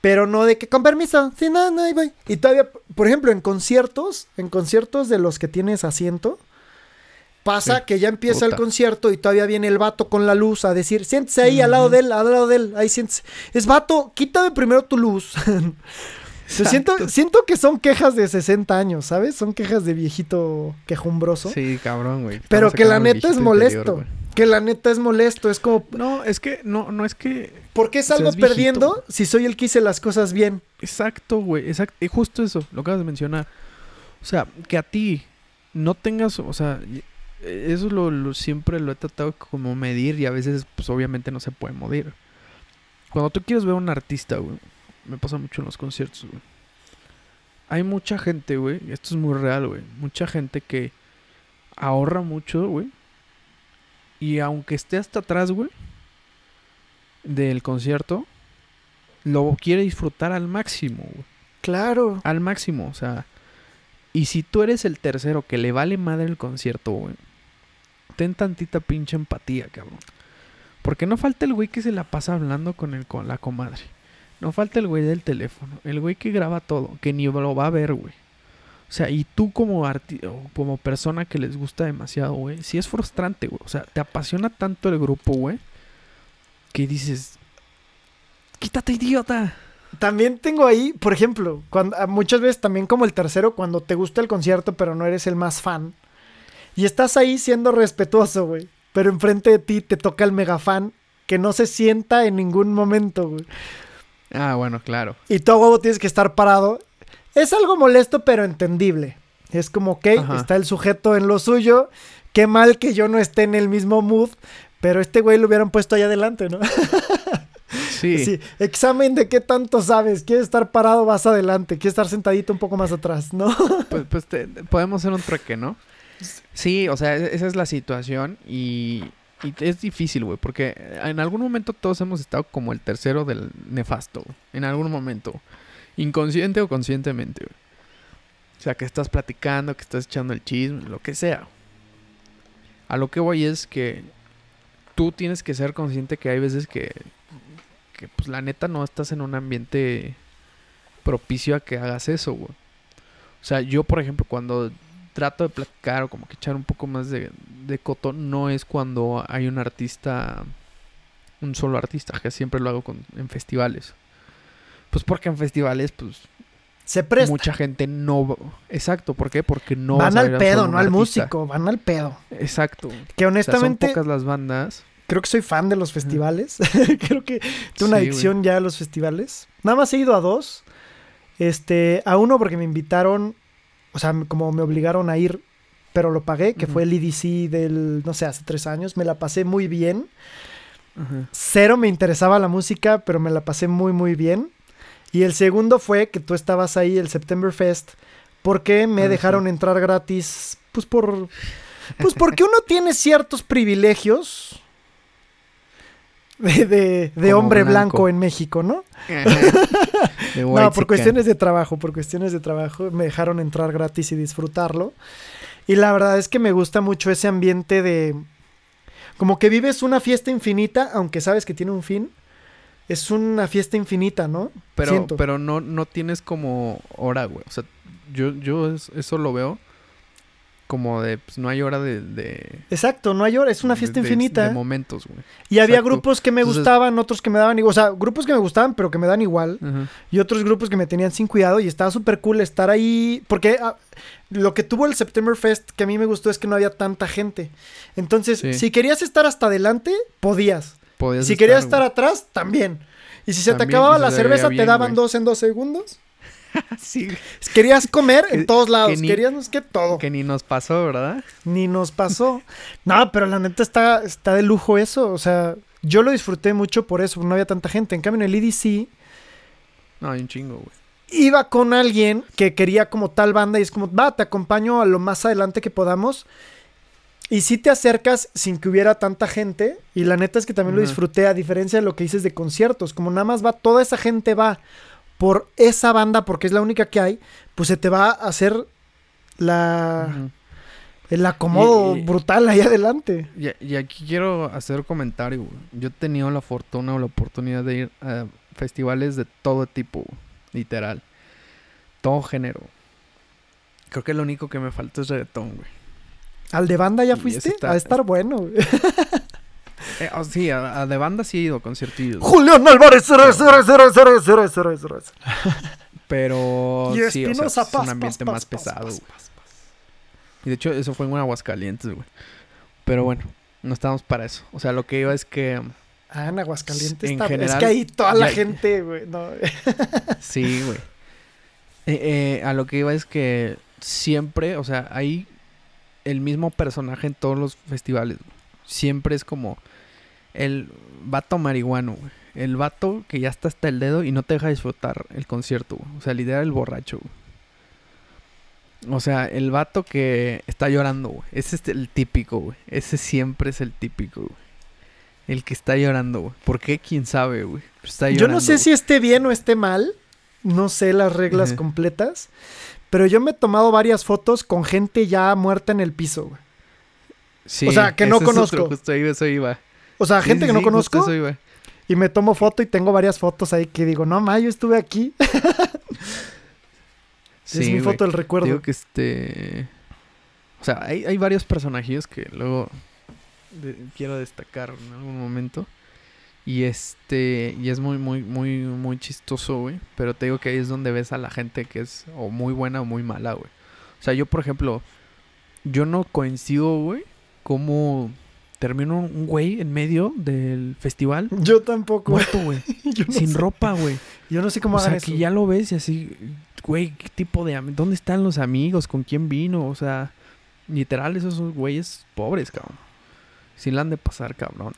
[0.00, 2.12] Pero no de que con permiso, sí, no, no, ahí voy.
[2.26, 6.38] Y todavía, por ejemplo, en conciertos, en conciertos de los que tienes asiento,
[7.42, 10.74] pasa que ya empieza el concierto y todavía viene el vato con la luz a
[10.74, 13.22] decir, siéntese ahí al lado de él, al lado de él, ahí siéntese.
[13.52, 15.32] Es vato, quítame primero tu luz.
[16.46, 19.34] siento, siento que son quejas de 60 años, ¿sabes?
[19.34, 21.50] Son quejas de viejito quejumbroso.
[21.50, 22.40] Sí, cabrón, güey.
[22.48, 24.04] Pero que la neta es molesto.
[24.34, 25.86] Que la neta es molesto, es como...
[25.90, 27.52] No, es que, no, no es que...
[27.74, 30.62] ¿Por qué salgo perdiendo si soy el que hice las cosas bien?
[30.80, 31.94] Exacto, güey, exacto.
[32.00, 33.46] Y justo eso, lo acabas de mencionar.
[34.22, 35.22] O sea, que a ti
[35.74, 36.80] no tengas, o sea,
[37.42, 41.50] eso lo, siempre lo he tratado como medir y a veces, pues obviamente no se
[41.50, 42.12] puede medir.
[43.10, 44.58] Cuando tú quieres ver a un artista, güey,
[45.04, 46.40] me pasa mucho en los conciertos, güey.
[47.68, 49.82] Hay mucha gente, güey, esto es muy real, güey.
[49.98, 50.92] Mucha gente que
[51.76, 52.90] ahorra mucho, güey
[54.22, 55.68] y aunque esté hasta atrás, güey,
[57.24, 58.24] del concierto,
[59.24, 61.24] lo quiere disfrutar al máximo, güey.
[61.60, 62.20] Claro.
[62.22, 63.26] Al máximo, o sea.
[64.12, 67.16] Y si tú eres el tercero que le vale madre el concierto, güey,
[68.12, 69.98] ten tantita pinche empatía, cabrón.
[70.82, 73.82] Porque no falta el güey que se la pasa hablando con, el, con la comadre.
[74.40, 75.78] No falta el güey del teléfono.
[75.84, 78.12] El güey que graba todo, que ni lo va a ver, güey.
[78.92, 79.90] O sea, y tú como
[80.52, 83.60] como persona que les gusta demasiado, güey, sí es frustrante, güey.
[83.64, 85.58] O sea, te apasiona tanto el grupo, güey,
[86.74, 87.38] que dices,
[88.58, 89.54] quítate, idiota.
[89.98, 94.20] También tengo ahí, por ejemplo, cuando, muchas veces también como el tercero, cuando te gusta
[94.20, 95.94] el concierto, pero no eres el más fan.
[96.74, 98.68] Y estás ahí siendo respetuoso, güey.
[98.92, 100.92] Pero enfrente de ti te toca el mega fan
[101.26, 103.46] que no se sienta en ningún momento, güey.
[104.32, 105.16] Ah, bueno, claro.
[105.28, 106.78] Y todo huevo tienes que estar parado
[107.34, 109.16] es algo molesto, pero entendible.
[109.50, 110.06] Es como, ok,
[110.36, 111.90] está el sujeto en lo suyo.
[112.32, 114.30] Qué mal que yo no esté en el mismo mood.
[114.80, 116.58] Pero este güey lo hubieran puesto ahí adelante, ¿no?
[118.00, 118.22] Sí.
[118.22, 118.40] sí.
[118.58, 120.24] Examen de qué tanto sabes.
[120.24, 121.06] ¿Quieres estar parado?
[121.06, 121.78] Vas adelante.
[121.78, 123.32] ¿Quieres estar sentadito un poco más atrás?
[123.32, 123.54] ¿No?
[123.88, 124.26] Pues, pues
[124.68, 125.76] podemos hacer un trueque, ¿no?
[126.54, 129.04] Sí, o sea, e-, esa es la situación y,
[129.58, 134.24] es difícil, güey, porque en algún momento todos hemos estado como el tercero del nefasto,
[134.52, 135.40] en algún momento.
[135.96, 141.16] Inconsciente o conscientemente, O sea, que estás platicando, que estás echando el chisme, lo que
[141.16, 141.48] sea.
[142.86, 144.04] A lo que voy es que
[144.94, 146.92] tú tienes que ser consciente que hay veces que,
[147.94, 150.14] que pues la neta no estás en un ambiente
[151.02, 152.50] propicio a que hagas eso, güey.
[152.50, 154.70] O sea, yo, por ejemplo, cuando
[155.12, 157.30] trato de platicar o como que echar un poco más de,
[157.66, 160.44] de coto, no es cuando hay un artista,
[161.40, 163.94] un solo artista, que siempre lo hago con, en festivales.
[164.90, 166.20] Pues porque en festivales, pues.
[166.84, 167.30] Se presta.
[167.30, 168.36] Mucha gente no.
[168.68, 169.42] Exacto, ¿por qué?
[169.42, 169.96] Porque no.
[169.96, 172.16] Van al pedo, no al músico, van al pedo.
[172.30, 172.90] Exacto.
[173.16, 173.86] Que honestamente.
[173.86, 174.84] son pocas las bandas.
[175.06, 176.58] Creo que soy fan de los festivales.
[177.06, 177.40] creo que
[177.76, 179.48] tengo una adicción ya a los festivales.
[179.62, 180.64] Nada más he ido a dos.
[181.38, 183.34] Este, a uno porque me invitaron,
[183.92, 185.42] o sea, como me obligaron a ir,
[185.92, 188.96] pero lo pagué, que fue el EDC del, no sé, hace tres años.
[188.96, 190.08] Me la pasé muy bien.
[191.32, 194.50] Cero me interesaba la música, pero me la pasé muy, muy bien.
[195.10, 197.92] Y el segundo fue que tú estabas ahí el September Fest
[198.40, 201.28] porque me ah, dejaron entrar gratis, pues por
[201.98, 204.61] pues porque uno tiene ciertos privilegios
[206.42, 208.08] de, de, hombre blanco.
[208.08, 208.84] en México, ¿no?
[210.36, 214.92] no, por cuestiones de trabajo, por cuestiones de trabajo me dejaron entrar gratis y disfrutarlo.
[215.66, 218.14] Y la verdad es que me gusta mucho ese ambiente de
[219.16, 222.10] como que vives una fiesta infinita, aunque sabes que tiene un fin
[222.88, 224.50] es una fiesta infinita, ¿no?
[224.74, 225.16] Pero, Siento.
[225.16, 227.44] pero no, no tienes como hora, güey.
[227.46, 227.64] O sea,
[228.12, 229.58] yo, yo es- eso lo veo
[230.72, 232.00] como de, pues no hay hora de...
[232.00, 234.48] de Exacto, no hay hora, es una fiesta de- infinita.
[234.48, 235.20] De momentos, güey.
[235.50, 237.70] y había grupos que me Entonces- gustaban, otros que me daban igual.
[237.70, 239.58] O sea, grupos que me gustaban, pero que me dan igual.
[240.10, 241.60] Y otros grupos que me tenían sin cuidado.
[241.60, 243.22] Y estaba súper cool estar ahí.
[243.28, 243.76] Porque ah,
[244.30, 246.70] lo que tuvo el September Fest que a mí me gustó es que no había
[246.70, 247.50] tanta gente.
[247.96, 248.54] Entonces, Sí.
[248.54, 250.76] si querías estar hasta adelante, podías.
[250.96, 252.78] Podías Si querías estar atrás, también.
[253.26, 254.96] Y si se te acababa la cerveza, te daban güey.
[254.96, 255.98] dos en dos segundos.
[256.80, 257.08] Sí,
[257.54, 258.90] Querías comer en Que- todos lados.
[258.92, 259.98] que ni- Queríamos que todo.
[259.98, 261.24] que ni nos pasó, ¿verdad?
[261.44, 262.42] Ni nos pasó.
[262.84, 265.12] no, pero la neta está, está de lujo eso.
[265.12, 267.22] O sea, yo lo disfruté mucho por eso.
[267.22, 267.94] No había tanta gente.
[267.94, 268.88] En cambio, en el EDC
[270.00, 270.68] No, hay un chingo, güey.
[271.26, 274.86] iba con alguien que quería como tal banda y es como, va, te acompaño a
[274.86, 276.26] lo más adelante que podamos.
[277.30, 279.78] Y si te acercas sin que hubiera tanta gente.
[279.94, 282.34] Y la neta es que también lo disfruté, a diferencia de lo que dices de
[282.34, 282.92] conciertos.
[282.92, 284.58] Como nada más va, toda esa gente va
[285.22, 287.20] por esa banda porque es la única que hay,
[287.54, 288.66] pues se te va a hacer
[289.38, 290.28] la,
[291.10, 293.28] el acomodo Y- y- brutal ahí adelante.
[293.36, 295.60] Y, y aquí quiero hacer comentario, güey.
[295.70, 300.00] Yo he tenido la fortuna o la oportunidad de ir a festivales de todo tipo,
[300.00, 300.18] güey.
[300.54, 301.00] literal.
[302.00, 302.60] Todo género.
[303.90, 305.68] Creo que lo único que me falta es reggaetón, güey.
[306.50, 307.48] ¿Al de banda ya fuiste?
[307.50, 308.38] está- a estar bueno.
[308.38, 308.54] güey.
[310.04, 312.22] Eh, oh, sí, a, a de banda sí he ido a conciertillos.
[312.22, 315.02] Julián Álvarez, cero, cero, cero, cero, cero, cero, cero.
[316.08, 319.30] Pero Y sí, o sea, Espinosa, es paz, un ambiente paz, más paz, pesado, paz.
[320.44, 322.06] Y de hecho, eso fue en Aguascalientes, güey.
[322.84, 323.22] Pero bueno,
[323.62, 324.42] no estábamos para eso.
[324.52, 325.62] O sea, lo que iba es que...
[326.10, 327.24] Ah, en Aguascalientes En está.
[327.24, 329.06] es general, que ahí toda la ya- gente, güey.
[329.06, 329.28] No.
[330.20, 330.78] Sí, güey.
[331.86, 335.26] Eh, eh, a lo que iba es que siempre, o sea, hay
[336.04, 338.18] el mismo personaje en todos los festivales.
[338.18, 338.30] güey.
[338.66, 339.56] Siempre es como
[340.34, 340.68] el
[341.04, 342.10] vato marihuano, güey.
[342.34, 345.76] El vato que ya está hasta el dedo y no te deja disfrutar el concierto,
[345.76, 345.98] güey.
[345.98, 347.12] O sea, lidera el borracho, güey.
[348.96, 351.22] O sea, el vato que está llorando, güey.
[351.32, 352.56] Ese es el típico, güey.
[352.66, 354.32] Ese siempre es el típico, güey.
[355.28, 356.34] El que está llorando, güey.
[356.44, 356.78] ¿Por qué?
[356.78, 357.62] ¿Quién sabe, güey?
[357.84, 358.58] Está Yo no sé güey.
[358.64, 359.92] si esté bien o esté mal.
[360.42, 362.28] No sé las reglas completas.
[362.90, 366.40] Pero yo me he tomado varias fotos con gente ya muerta en el piso, güey.
[367.46, 368.66] Sí, O sea, que no otro, conozco.
[368.68, 369.58] justo ahí eso iba.
[370.02, 371.14] O sea, gente sí, que no sí, conozco.
[371.14, 371.38] iba.
[371.86, 374.76] Y me tomo foto y tengo varias fotos ahí que digo, no, ma, yo estuve
[374.76, 375.14] aquí.
[377.44, 378.46] Sí, es mi foto del recuerdo.
[378.46, 379.68] Digo que este...
[380.60, 382.70] O sea, hay, hay varios personajes que luego
[383.50, 385.66] de- quiero destacar en algún momento.
[386.46, 387.54] Y este...
[387.60, 389.80] Y es muy, muy, muy, muy chistoso, güey.
[389.96, 392.54] Pero te digo que ahí es donde ves a la gente que es o muy
[392.54, 393.50] buena o muy mala, güey.
[394.00, 394.82] O sea, yo, por ejemplo...
[395.64, 397.04] Yo no coincido, güey,
[397.44, 398.10] como
[398.62, 402.12] termino un güey en medio del festival Yo tampoco.
[402.12, 402.62] muerto, güey.
[402.84, 403.98] no Sin sé, ropa, güey.
[404.30, 405.06] yo no sé cómo O hagan sea, eso.
[405.06, 406.16] que ya lo ves y así,
[406.62, 407.60] güey, ¿qué tipo de...
[407.60, 408.86] ¿Dónde están los amigos?
[408.86, 409.66] ¿Con quién vino?
[409.66, 410.12] O sea,
[410.68, 412.78] literal, esos son güeyes pobres, cabrón.
[413.56, 414.72] Sí la han de pasar, cabrón.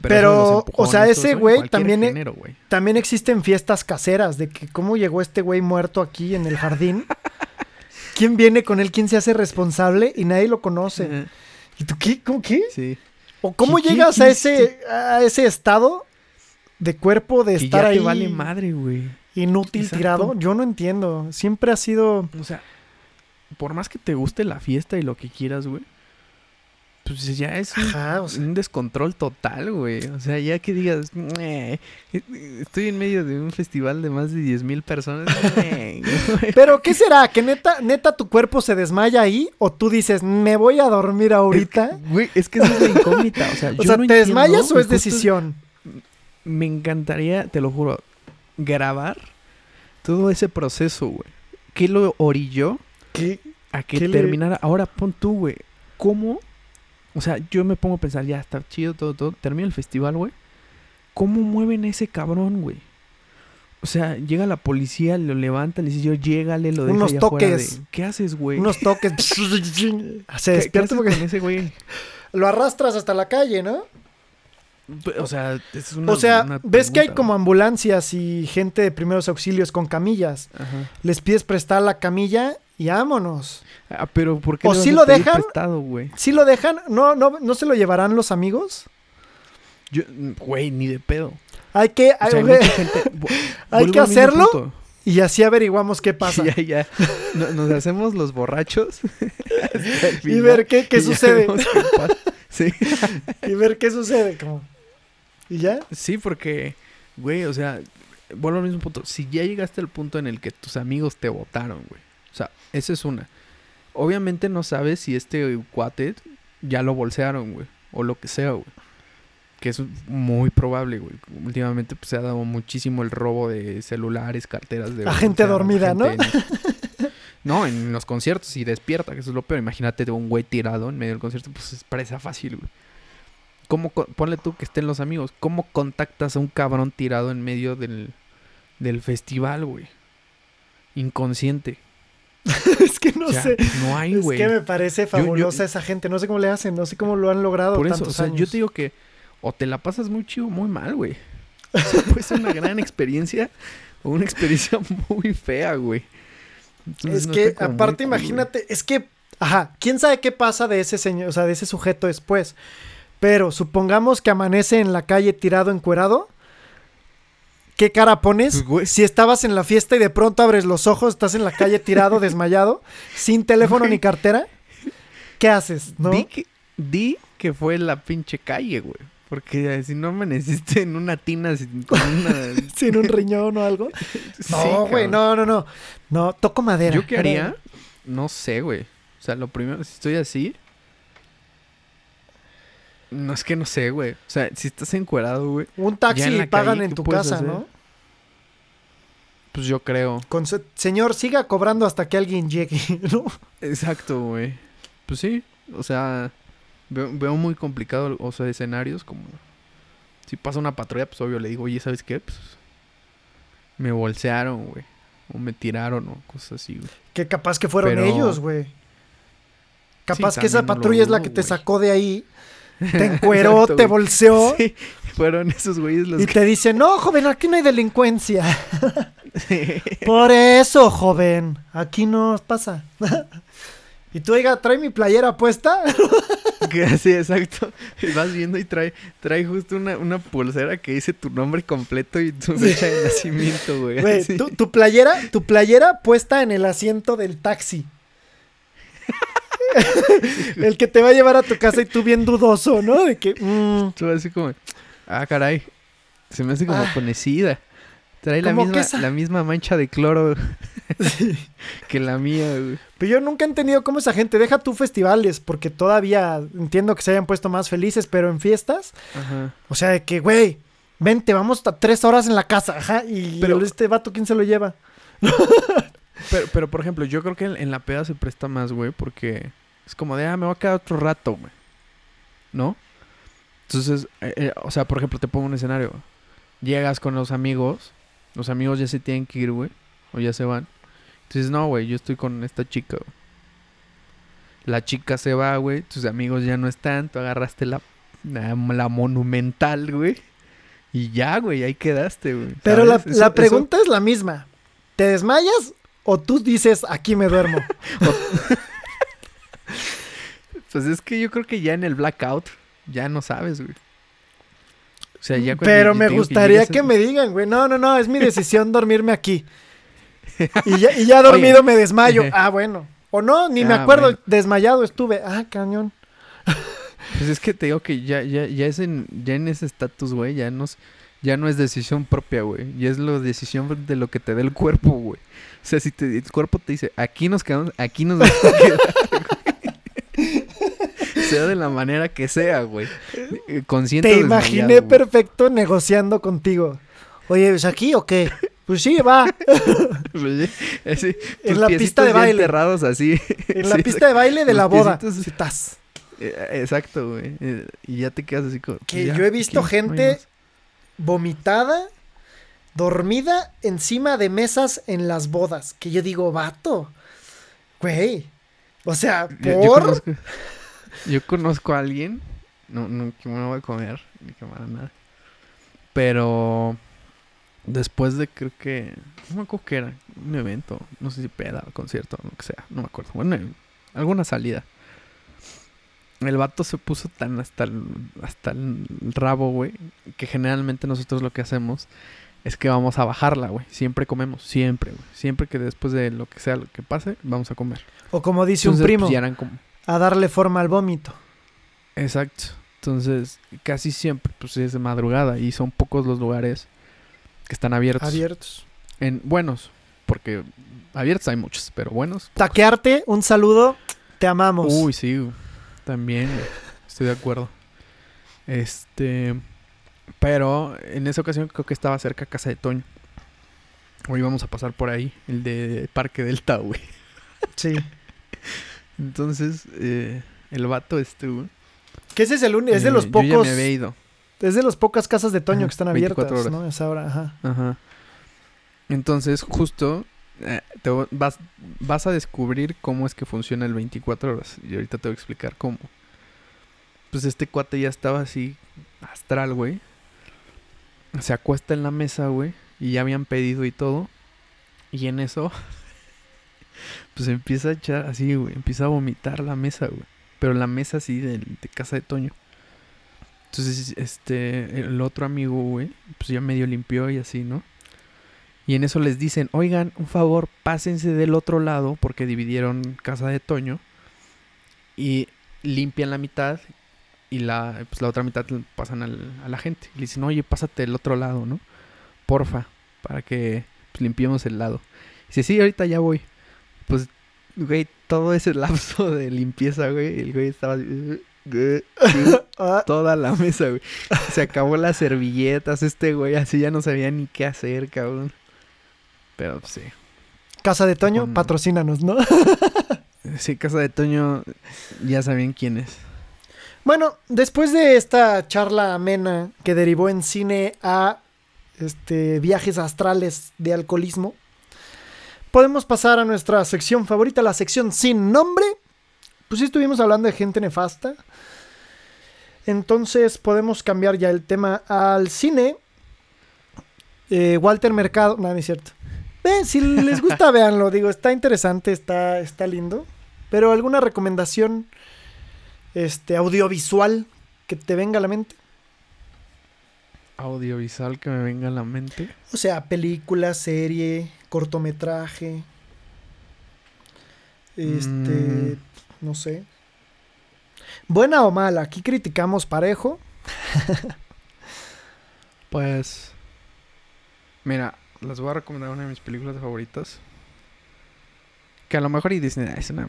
[0.00, 2.34] Pero, o sea, ese güey también e- género.
[2.68, 7.04] También existen fiestas caseras de que cómo llegó este güey muerto aquí en el jardín.
[8.16, 8.90] ¿Quién viene con él?
[8.90, 10.12] ¿Quién se hace responsable?
[10.16, 11.26] Y nadie lo conoce.
[11.82, 12.20] ¿Y tú qué?
[12.22, 12.62] ¿Cómo qué?
[12.72, 12.96] Sí.
[13.40, 16.06] ¿O cómo ¿Quién- llegas a es ese, a ese estado
[16.78, 19.10] de cuerpo de Que estar ya ahí te vale madre, güey.
[19.34, 19.96] inútil Exacto.
[19.98, 20.34] tirado?
[20.38, 21.26] Yo no entiendo.
[21.32, 22.28] Siempre ha sido...
[22.38, 22.62] O sea,
[23.58, 25.82] por más que te guste la fiesta y lo que quieras, güey.
[27.04, 30.06] Pues ya es un Ajá, o sea, un descontrol total, güey.
[30.06, 31.80] O sea, ya que digas, "Meh,
[32.60, 35.26] estoy en medio de un festival de más de 10 mil personas.
[35.56, 36.00] meh",
[36.40, 36.52] güey.
[36.54, 37.26] Pero ¿qué será?
[37.28, 39.50] ¿Que neta, neta tu cuerpo se desmaya ahí?
[39.58, 41.98] ¿O tú dices, me voy a dormir ahorita?
[42.08, 43.48] Güey, es que es la incógnita.
[43.52, 45.54] O sea, o yo sea, no ¿te desmayas o es decisión?
[46.44, 47.98] Me encantaría, te lo juro,
[48.56, 49.18] grabar
[50.02, 51.28] todo ese proceso, güey.
[51.74, 52.78] ¿Qué lo orilló
[53.12, 53.40] ¿Qué?
[53.72, 54.58] a que ¿Qué le- terminara?
[54.62, 55.56] Ahora pon tú, güey.
[55.96, 56.38] ¿Cómo?
[57.14, 59.32] O sea, yo me pongo a pensar, ya está chido todo, todo.
[59.40, 60.32] Termina el festival, güey.
[61.14, 62.76] ¿Cómo mueven a ese cabrón, güey?
[63.82, 67.20] O sea, llega la policía, lo levanta, le dice yo, llégale, lo deja Unos allá
[67.20, 67.80] toques.
[67.80, 68.58] de- ¿Qué haces, güey?
[68.58, 69.12] Unos toques.
[69.26, 71.72] se ¿Qué- qué despierta haces porque con ese güey?
[72.32, 73.84] lo arrastras hasta la calle, ¿no?
[75.18, 78.90] O sea, es una o sea, una ves que hay como ambulancias y gente de
[78.90, 80.50] primeros auxilios con camillas.
[80.54, 80.90] Ajá.
[81.02, 83.62] Les pides prestar la camilla y vámonos.
[83.88, 85.34] Ah, pero ¿por qué O a lo dejan.
[85.42, 85.84] prestado?
[86.16, 88.84] Si lo dejan, no, no, no se lo llevarán los amigos.
[89.90, 90.02] Yo,
[90.40, 91.32] güey, ni de pedo.
[91.74, 93.02] Hay que, O hay, sea, hay mucha gente-
[93.70, 94.72] hay que hacerlo
[95.04, 96.42] y así averiguamos qué pasa.
[96.56, 96.86] Ya, ya.
[97.34, 99.00] No- Nos hacemos los borrachos.
[100.24, 101.46] y ver qué, qué y ya sucede.
[101.46, 101.64] qué.
[102.48, 102.72] Sí.
[103.46, 104.36] y ver qué sucede.
[104.36, 104.62] Como.
[105.52, 105.80] Y ya.
[105.90, 106.74] Sí, porque
[107.16, 107.80] güey, o sea,
[108.34, 109.02] vuelvo al mismo punto.
[109.04, 112.00] Si ya llegaste al punto en el que tus amigos te votaron, güey.
[112.32, 113.28] O sea, esa es una.
[113.92, 116.14] Obviamente no sabes si este cuate
[116.62, 117.66] ya lo bolsearon, güey.
[117.92, 118.64] O lo que sea, güey.
[119.60, 121.14] Que es muy probable, güey.
[121.44, 125.04] Últimamente pues, se ha dado muchísimo el robo de celulares, carteras de...
[125.04, 126.06] La gente dormida, ¿no?
[127.44, 129.58] no, en los conciertos y despierta, que eso es lo peor.
[129.58, 132.70] Imagínate un güey tirado en medio del concierto, pues es presa fácil, güey.
[133.72, 137.74] ¿Cómo, ponle tú que estén los amigos, ¿cómo contactas a un cabrón tirado en medio
[137.74, 138.12] del,
[138.80, 139.88] del festival, güey?
[140.94, 141.78] Inconsciente.
[142.80, 143.56] es que no sé.
[143.80, 144.38] No hay, güey.
[144.38, 146.10] Es que me parece fabulosa esa gente.
[146.10, 147.76] No sé cómo le hacen, no sé cómo lo han logrado.
[147.76, 148.92] Por eso, o sea, yo te digo que
[149.40, 151.16] o te la pasas muy chido muy mal, güey.
[151.72, 153.48] O sea, puede ser una gran experiencia
[154.02, 156.04] o una experiencia muy fea, güey.
[157.08, 159.08] es que, aparte, imagínate, es que,
[159.38, 162.54] ajá, quién sabe qué pasa de ese señor, o sea, de ese sujeto después.
[163.22, 166.28] Pero supongamos que amanece en la calle tirado encuerado.
[167.76, 168.64] ¿Qué cara pones?
[168.66, 171.52] Pues, si estabas en la fiesta y de pronto abres los ojos, estás en la
[171.52, 172.82] calle tirado, desmayado,
[173.14, 174.48] sin teléfono ni cartera,
[175.38, 175.94] ¿qué haces?
[175.98, 176.10] ¿no?
[176.76, 178.98] Di, que, fue la pinche calle, güey.
[179.28, 182.00] Porque si no amaneciste en una tina sin, con
[182.74, 183.88] sin un riñón o algo.
[184.50, 185.64] No, güey, no, no, no.
[186.10, 186.96] No, toco madera.
[186.96, 187.54] ¿Yo qué haría?
[188.04, 188.80] No sé, güey.
[188.80, 190.56] O sea, lo primero, si estoy así,
[193.12, 194.12] no es que no sé, güey.
[194.12, 195.66] O sea, si estás encuerado, güey.
[195.76, 197.66] Un taxi pagan en tu casa, ¿no?
[199.52, 200.20] Pues yo creo.
[200.28, 202.80] Con señor, siga cobrando hasta que alguien llegue,
[203.12, 203.24] ¿no?
[203.60, 204.54] Exacto, güey.
[205.06, 205.44] Pues sí.
[205.76, 206.30] O sea,
[206.88, 209.22] veo, muy complicado, o sea, escenarios como...
[210.26, 212.20] Si pasa una patrulla, pues obvio le digo, oye, ¿sabes qué?
[212.20, 212.38] Pues
[213.76, 214.84] me bolsearon, güey.
[215.34, 216.88] O me tiraron o cosas así, güey.
[217.12, 218.66] Que capaz que fueron ellos, güey.
[220.04, 222.24] Capaz que esa patrulla es la que te sacó de ahí
[222.92, 224.54] te encueró, te bolseó.
[224.62, 224.74] Sí,
[225.14, 228.44] fueron esos güeyes los Y te dice, no, joven, aquí no hay delincuencia.
[230.06, 232.84] Por eso, joven, aquí no pasa.
[234.14, 235.82] y tú, oiga, trae mi playera puesta.
[237.00, 237.72] sí, exacto.
[238.00, 242.32] Y vas viendo y trae, trae justo una, pulsera que dice tu nombre completo y
[242.32, 244.00] tu fecha de nacimiento, güey.
[244.00, 244.24] Güey,
[244.56, 247.86] tu, playera, tu playera puesta en el asiento del taxi.
[250.56, 253.04] el que te va a llevar a tu casa y tú bien dudoso, ¿no?
[253.04, 253.34] De que.
[253.34, 253.92] Mm.
[253.92, 254.52] Tú así como.
[255.06, 255.62] Ah, caray.
[256.30, 256.90] Se me hace como ah.
[256.94, 257.58] conocida.
[258.20, 260.36] Trae la misma, la misma mancha de cloro
[261.88, 262.78] que la mía, güey.
[262.98, 267.02] Pero yo nunca he entendido cómo esa gente deja tú festivales, porque todavía entiendo que
[267.02, 268.92] se hayan puesto más felices, pero en fiestas.
[269.14, 269.54] Ajá.
[269.68, 270.58] O sea, de que, güey,
[270.98, 273.04] vente, vamos hasta tres horas en la casa, ajá.
[273.04, 274.74] Y pero, este vato, ¿quién se lo lleva?
[276.30, 279.50] pero, pero, por ejemplo, yo creo que en la peda se presta más, güey, porque
[279.86, 281.52] es como de, ah, me voy a quedar otro rato, güey.
[282.52, 282.76] ¿No?
[283.66, 285.92] Entonces, eh, eh, o sea, por ejemplo, te pongo un escenario.
[286.60, 287.92] Llegas con los amigos,
[288.34, 289.70] los amigos ya se tienen que ir, güey,
[290.12, 290.66] o ya se van.
[291.22, 293.10] Entonces, no, güey, yo estoy con esta chica, güey.
[294.64, 297.80] La chica se va, güey, tus amigos ya no están, tú agarraste la,
[298.22, 300.18] la, monumental, güey.
[300.92, 302.54] Y ya, güey, ahí quedaste, güey.
[302.62, 304.46] Pero la, la, pregunta es la misma.
[304.94, 305.74] ¿Te desmayas
[306.04, 307.58] o tú dices, aquí me duermo?
[310.70, 312.46] Pues es que yo creo que ya en el blackout
[312.86, 313.74] ya no sabes, güey.
[315.22, 318.18] O sea, ya Pero me gustaría que, me digan, güey, no, no, no, es mi
[318.20, 319.44] decisión dormirme aquí.
[320.64, 322.24] Y ya, y ya dormido me desmayo.
[322.32, 322.86] Ah, bueno.
[323.10, 325.20] O no, ni me ah, acuerdo, desmayado estuve.
[325.24, 325.92] Ah, cañón.
[327.18, 330.14] Pues es que te digo que ya, ya, ya es en, ya en ese estatus,
[330.14, 330.64] güey, ya no,
[331.20, 332.76] ya no es decisión propia, güey.
[332.78, 335.20] Ya es la decisión de lo que te dé el cuerpo, güey.
[335.62, 338.58] O sea, si te, el cuerpo te dice, aquí nos quedamos, aquí nos vamos a
[338.58, 338.80] quedar,
[341.32, 342.86] sea de la manera que sea, güey.
[343.48, 344.08] Eh, consciente.
[344.08, 346.78] Te imaginé perfecto negociando contigo.
[347.28, 348.30] Oye, ¿es aquí o qué?
[348.66, 349.26] Pues sí, va.
[350.12, 350.50] Pues
[350.84, 352.44] en la pista de baile.
[352.86, 353.20] así.
[353.48, 354.98] En la pista de baile de la boda.
[355.02, 355.78] Estás.
[356.20, 357.36] Eh, exacto, güey.
[357.40, 358.78] Eh, y ya te quedas así como.
[358.86, 360.20] Que yo he visto gente
[360.98, 361.88] vomitada,
[362.74, 365.74] dormida encima de mesas en las bodas.
[365.78, 366.90] Que yo digo, vato.
[367.80, 368.28] Güey.
[368.84, 370.04] O sea, por.
[370.04, 370.14] Yo
[371.26, 372.20] conozco a alguien,
[372.68, 374.90] no, no, que me voy a comer, ni que nada.
[375.92, 376.76] Pero
[377.64, 378.94] después de creo que,
[379.30, 379.92] no me acuerdo qué era,
[380.24, 383.10] un evento, no sé si peda, concierto, lo que sea, no me acuerdo.
[383.14, 383.36] Bueno,
[383.94, 384.64] alguna salida.
[386.20, 387.82] El vato se puso tan hasta el,
[388.22, 389.74] hasta el rabo, güey,
[390.16, 391.88] que generalmente nosotros lo que hacemos
[392.44, 393.66] es que vamos a bajarla, güey.
[393.70, 395.02] Siempre comemos, siempre, güey.
[395.14, 397.80] Siempre que después de lo que sea lo que pase, vamos a comer.
[398.12, 399.08] O como dice un primo.
[399.08, 399.50] Pues, como
[399.86, 401.12] a darle forma al vómito.
[401.96, 402.44] Exacto.
[402.76, 406.66] Entonces, casi siempre, pues es de madrugada y son pocos los lugares
[407.46, 408.08] que están abiertos.
[408.08, 408.66] Abiertos.
[408.98, 409.70] En buenos,
[410.06, 410.42] porque
[410.94, 412.30] abiertos hay muchos, pero buenos.
[412.34, 413.76] Taquearte, un saludo.
[414.18, 414.66] Te amamos.
[414.70, 415.30] Uy, sí,
[415.84, 416.28] también
[416.88, 417.48] estoy de acuerdo.
[418.46, 419.40] Este,
[420.18, 422.82] pero en esa ocasión creo que estaba cerca Casa de Toño.
[424.08, 426.80] Hoy vamos a pasar por ahí, el de Parque Delta, güey.
[427.54, 427.74] Sí.
[428.98, 431.48] Entonces, eh, el vato este, güey.
[432.14, 433.94] Que ese es el único, es de eh, los Yo pocos, ya me había ido.
[434.40, 436.60] es de las pocas casas de Toño Ajá, que están 24 abiertas, horas.
[436.62, 436.68] ¿no?
[436.68, 437.34] Es ahora, ajá.
[437.42, 437.76] Ajá.
[438.88, 440.04] Entonces, justo
[440.40, 441.38] eh, te vas,
[441.80, 444.56] vas a descubrir cómo es que funciona el 24 horas.
[444.68, 445.78] Y ahorita te voy a explicar cómo.
[447.10, 448.56] Pues este cuate ya estaba así,
[449.00, 449.80] astral, güey.
[451.20, 452.54] Se acuesta en la mesa, güey.
[452.80, 454.08] Y ya habían pedido y todo.
[454.90, 455.52] Y en eso,
[457.14, 458.54] pues empieza a echar así, güey.
[458.54, 460.02] Empieza a vomitar la mesa, güey.
[460.38, 461.40] Pero la mesa así de,
[461.74, 462.32] casa de Toño.
[463.50, 467.62] Entonces, este, el otro amigo, güey, pues ya medio limpió y así, ¿no?
[468.66, 473.28] Y en eso les dicen, oigan, un favor, pásense del otro lado, porque dividieron casa
[473.28, 473.78] de Toño.
[474.96, 475.28] Y
[475.62, 476.60] limpian la mitad
[477.30, 478.44] y la, pues la otra mitad
[478.76, 479.88] pasan al- a la gente.
[479.94, 481.60] Y le dicen, oye, pásate del otro lado, ¿no?
[482.26, 482.66] Porfa,
[483.02, 484.80] para que pues, limpiemos el lado.
[485.28, 486.20] dice, sí, ahorita ya voy.
[486.86, 487.08] Pues,
[487.56, 491.20] güey, todo ese lapso de limpieza, güey, el güey estaba así,
[492.86, 493.82] toda la mesa, güey.
[494.32, 498.32] Se acabó las servilletas, este güey así ya no sabía ni qué hacer, cabrón.
[499.36, 499.82] Pero pues, sí.
[500.62, 502.16] casa de Toño, Con- patrocínanos, ¿no?
[503.38, 504.42] Sí, Casa de Toño,
[505.06, 505.96] ya sabían quién es.
[506.84, 511.20] Bueno, después de esta charla amena que derivó en cine a
[511.78, 514.34] este, viajes astrales de alcoholismo,
[515.52, 518.64] podemos pasar a nuestra sección favorita, la sección sin nombre.
[519.48, 521.14] Pues sí estuvimos hablando de gente nefasta.
[522.66, 525.76] Entonces podemos cambiar ya el tema al cine.
[527.30, 528.92] Eh, Walter Mercado, no, no es cierto.
[529.44, 530.90] Eh, si les gusta, véanlo.
[530.90, 533.06] Digo, está interesante, está, está lindo.
[533.50, 534.86] Pero alguna recomendación
[535.94, 537.26] este, audiovisual
[537.66, 538.56] que te venga a la mente.
[540.38, 542.30] Audiovisual que me venga a la mente.
[542.52, 545.62] O sea, película, serie, cortometraje.
[547.74, 548.76] Este, Mm.
[549.22, 549.64] no sé.
[551.08, 553.18] Buena o mala, aquí criticamos parejo.
[555.70, 556.32] Pues.
[557.64, 560.18] Mira, les voy a recomendar una de mis películas favoritas.
[561.88, 563.08] Que a lo mejor y "Ah, es una.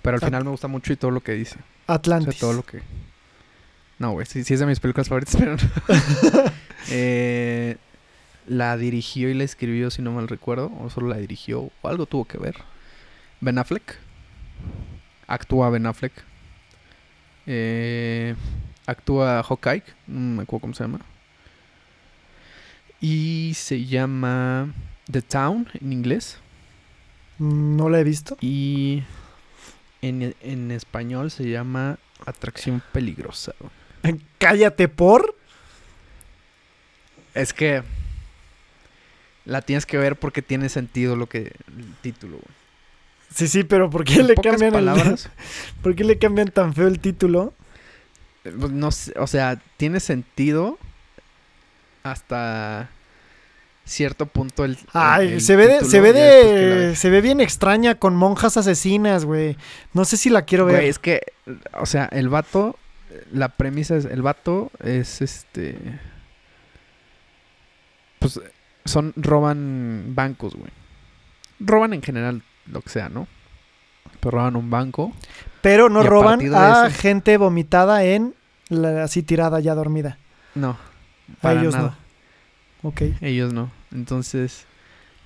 [0.00, 1.58] Pero al final me gusta mucho y todo lo que dice.
[1.88, 2.36] O Atlantis.
[2.36, 2.80] sea, todo lo que.
[3.98, 5.58] No, güey, sí, sí es de mis películas favoritas, pero no.
[6.90, 7.76] Eh,
[8.48, 10.72] la dirigió y la escribió, si no mal recuerdo.
[10.80, 11.70] O solo la dirigió.
[11.82, 12.56] O algo tuvo que ver.
[13.40, 13.98] Ben Affleck.
[15.26, 16.12] Actúa Ben Affleck.
[17.46, 18.34] Eh,
[18.86, 19.84] actúa Hawkeye.
[20.06, 21.00] No me acuerdo cómo se llama.
[23.00, 24.72] Y se llama
[25.10, 26.38] The Town en inglés.
[27.38, 28.36] No la he visto.
[28.40, 29.04] Y
[30.02, 33.54] en, en español se llama Atracción Peligrosa.
[34.38, 35.36] Cállate por.
[37.34, 37.84] Es que
[39.48, 42.34] la tienes que ver porque tiene sentido lo que el título.
[42.36, 42.58] güey.
[43.34, 45.30] Sí, sí, pero ¿por qué En le cambian el palabras,
[45.82, 47.54] ¿Por qué le cambian tan feo el título?
[48.44, 50.78] eh, pues, no sé, o sea, tiene sentido
[52.02, 52.90] hasta
[53.84, 56.98] cierto punto el, Ay, el se ve de, se ve de, ves.
[56.98, 59.56] se ve bien extraña con monjas asesinas, güey.
[59.94, 60.76] No sé si la quiero ver.
[60.76, 61.22] Güey, es que,
[61.72, 62.78] o sea, el vato,
[63.32, 65.78] la premisa es, el vato es este,
[68.18, 68.40] pues,
[68.88, 70.70] son, roban bancos, güey.
[71.60, 73.26] Roban en general lo que sea, ¿no?
[74.20, 75.12] Pero roban un banco.
[75.62, 78.34] Pero no a roban a gente vomitada en
[78.68, 80.18] la, así tirada ya dormida.
[80.54, 81.98] No, A para ellos nada.
[82.82, 82.88] no.
[82.88, 83.02] Ok.
[83.20, 83.70] Ellos no.
[83.92, 84.66] Entonces,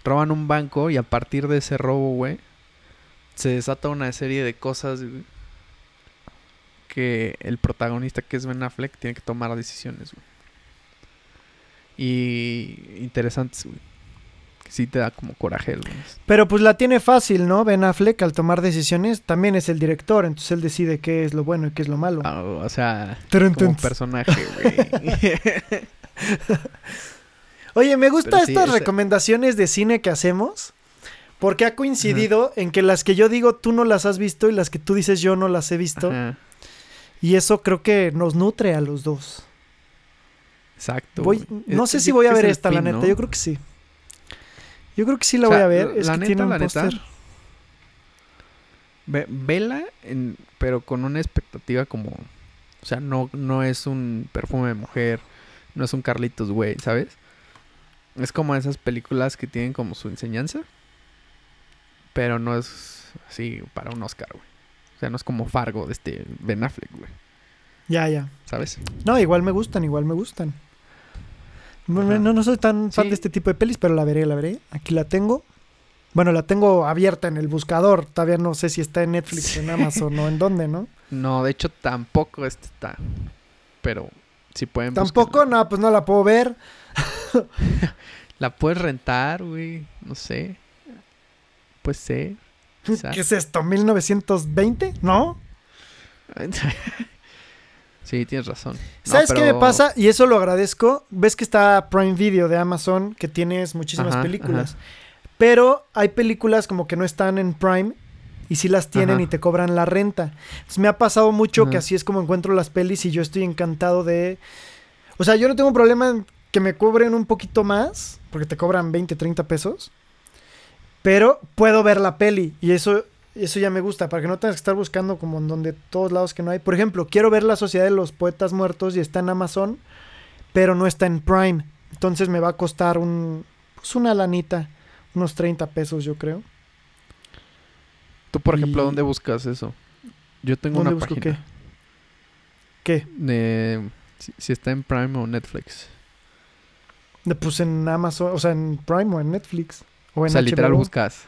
[0.04, 2.38] roban un banco y a partir de ese robo, güey,
[3.34, 5.24] se desata una serie de cosas, güey,
[6.88, 10.24] que el protagonista, que es Ben Affleck, tiene que tomar decisiones, güey.
[11.97, 13.76] Y interesantes, güey.
[14.64, 15.93] Que sí te da como coraje, güey.
[16.26, 17.64] Pero pues la tiene fácil, ¿no?
[17.64, 21.45] Ben Affleck al tomar decisiones también es el director, entonces él decide qué es lo
[21.45, 22.22] bueno y qué es lo malo.
[22.24, 23.76] Ah, o sea, Turun, como tun.
[23.76, 24.74] personaje, güey.
[27.74, 30.74] Oye, me gustan sí, estas recomendaciones de cine que hacemos.
[31.38, 34.53] Porque ha coincidido en que las que yo digo tú no las has visto y
[34.53, 36.09] las que tú dices yo no las he visto.
[36.09, 36.36] Ajá,
[37.20, 39.43] Y eso creo que nos nutre a los dos.
[40.83, 41.22] Exacto.
[41.22, 42.99] Voy- no Es- sé si voy a es ver esta, la neta.
[42.99, 43.07] ¿no?
[43.07, 43.59] Yo creo que sí.
[44.97, 45.93] Yo creo que sí la O voy a ver.
[45.97, 46.89] Es la que neta, tiene un la neta.
[49.07, 52.11] Ve- vela, en- pero con una expectativa como...
[52.83, 55.20] O sea, no, no es un perfume de mujer,
[55.74, 57.09] no es un Carlitos, güey, ¿sabes?
[58.16, 60.61] Es como esas películas que tienen como su enseñanza.
[62.12, 64.45] Pero no es así para un Oscar, güey.
[64.97, 67.11] O sea, no es como Fargo de este Ben Affleck, güey.
[67.89, 68.28] Ya, ya.
[68.45, 68.78] ¿Sabes?
[69.05, 70.53] No, igual me gustan, igual me gustan.
[71.87, 73.09] No, no, soy tan fan Sí.
[73.11, 74.59] de este tipo de pelis, pero la veré, la veré.
[74.70, 75.45] Aquí la tengo.
[76.14, 78.07] Bueno, la tengo abierta en el buscador.
[78.07, 80.87] Todavía no sé si está en Netflix, en Amazon o en dónde, ¿no?
[81.11, 82.97] No, de hecho tampoco este está.
[83.80, 84.11] Pero
[84.55, 86.55] si pueden Tampoco, no, pues no la puedo ver.
[88.39, 89.87] La puedes rentar, güey.
[90.01, 90.57] No sé.
[91.93, 92.35] Ser.
[92.83, 93.11] quizá.
[93.12, 93.62] ¿Qué es esto?
[93.62, 94.99] ¿1920?
[95.01, 95.39] ¿No?
[98.05, 98.74] sí, tienes razón.
[98.74, 99.92] No, ¿Sabes qué me pasa?
[99.96, 101.05] Y eso lo agradezco.
[101.11, 104.76] Ves que está Prime Video de Amazon, que tienes muchísimas Ajá, películas.
[105.38, 107.94] Pero hay películas como que no están en Prime
[108.48, 109.22] y sí las tienen Ajá.
[109.22, 110.34] y te cobran la renta.
[110.59, 113.42] Entonces me ha pasado mucho que así es como encuentro las pelis y yo estoy
[113.42, 114.38] encantado de...
[115.18, 118.46] O sea, yo no tengo un problema en que me cobren un poquito más, porque
[118.46, 119.90] te cobran 20, 30 pesos.
[121.00, 123.05] Pero puedo ver la peli y eso,
[123.35, 126.12] eso ya me gusta, para que no tengas que estar buscando como en donde todos
[126.12, 126.59] lados que no hay.
[126.59, 129.78] Por ejemplo, quiero ver La Sociedad de los Poetas Muertos y está en Amazon,
[130.53, 131.64] pero no está en Prime.
[131.93, 134.68] Entonces me va a costar un, pues una lanita,
[135.14, 136.43] unos 30 pesos yo creo.
[138.30, 139.74] Tú, por ejemplo, ¿dónde buscas eso?
[140.43, 141.39] Yo tengo ¿Dónde una busco página
[142.83, 143.07] qué?
[144.18, 145.89] Si, si está en Prime o Netflix.
[147.41, 149.85] Pues en Amazon, o sea, en Prime o en Netflix.
[150.14, 151.24] O O en sea, literal buscas.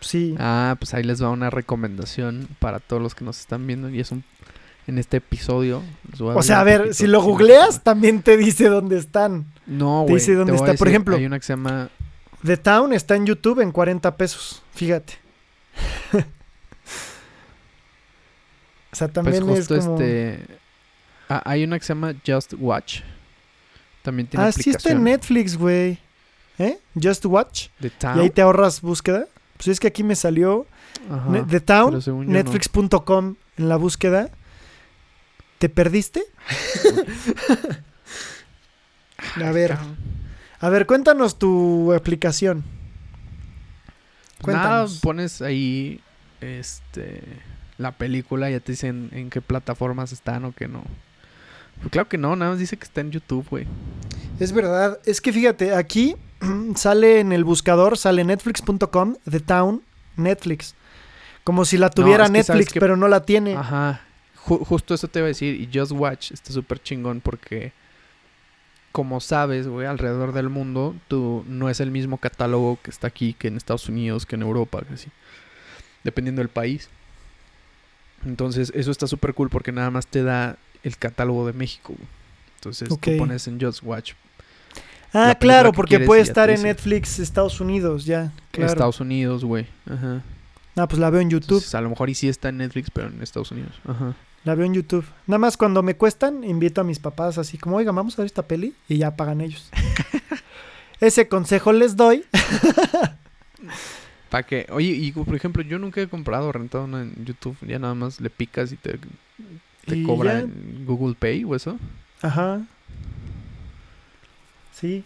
[0.00, 0.34] Sí.
[0.38, 4.00] Ah, pues ahí les va una recomendación para todos los que nos están viendo y
[4.00, 4.24] es un
[4.86, 5.82] en este episodio.
[6.20, 9.46] O sea, a ver, si lo googleas, también te dice dónde están.
[9.66, 10.20] No, te güey.
[10.20, 10.66] dice dónde a está.
[10.66, 11.90] Por decir, ejemplo- hay una que se llama
[12.44, 14.62] The Town está en YouTube en 40 pesos.
[14.72, 15.14] Fíjate.
[16.12, 16.16] o
[18.96, 20.00] sea, pues también es justo como...
[20.00, 20.44] este
[21.28, 23.02] ah, hay una que se llama Just Watch.
[24.02, 25.98] También tiene Ah, sí está en aplicación Netflix, güey.
[26.58, 26.78] ¿Eh?
[27.00, 27.68] Just Watch.
[27.80, 28.18] Y Town.
[28.18, 29.26] ahí te ahorras búsqueda.
[29.60, 30.66] Pues es que aquí me salió
[31.10, 32.24] Ajá, The Town, no.
[32.24, 34.30] netflix.com en la búsqueda.
[35.58, 36.22] ¿Te perdiste?
[39.44, 39.76] A ver,
[40.60, 42.58] a ver, cuéntanos tu aplicación.
[42.58, 45.00] Nada, Cuéntanos.
[45.00, 46.00] pones ahí
[46.40, 47.22] este
[47.76, 50.82] la película y ya te dicen en qué plataformas están o qué no.
[51.80, 53.66] Pues claro que no, nada más dice que está en YouTube, güey.
[54.38, 56.16] Es verdad, es que fíjate, aquí
[56.76, 59.82] sale en el buscador, sale netflix.com, The Town,
[60.16, 60.74] Netflix.
[61.44, 63.54] Como si la tuviera es que sabes Netflix, que- pero no la tiene.
[63.56, 64.02] Ajá.
[64.46, 65.60] Ju- justo eso te iba a decir.
[65.60, 67.72] Y Just Watch está súper chingón porque,
[68.92, 73.34] como sabes, güey, alrededor del mundo, tú no es el mismo catálogo que está aquí,
[73.34, 75.08] que en Estados Unidos, que en Europa, que así.
[76.04, 76.88] Dependiendo del país.
[78.24, 82.08] Entonces, eso está súper cool porque nada más te da el catálogo de México, güey.
[82.56, 83.00] Entonces, Ok.
[83.02, 84.12] tú pones en Just Watch
[85.12, 86.62] ah, claro, que porque puede estar en.
[86.62, 88.32] Netflix Estados Unidos, ya.
[88.52, 88.72] Claro.
[88.72, 89.66] Estados Unidos, güey.
[89.86, 90.22] Ajá.
[90.76, 91.56] Ah, pues la veo en YouTube.
[91.56, 93.72] Entonces, a lo mejor y sí está en Netflix, pero en Estados Unidos.
[93.86, 94.14] Ajá.
[94.44, 95.04] La veo en YouTube.
[95.26, 98.26] Nada más cuando me cuestan, invito a mis papás así como, oiga, vamos a ver
[98.26, 99.68] esta peli y ya pagan ellos.
[101.00, 102.24] Ese consejo les doy.
[104.30, 107.56] Para que, oye, y por ejemplo, yo nunca he comprado o rentado una en YouTube.
[107.66, 108.98] Ya nada más le picas y te,
[109.86, 110.46] te Y cobra ya.
[110.86, 111.78] Google Pay o eso.
[112.22, 112.62] Ajá.
[114.80, 115.04] Sí.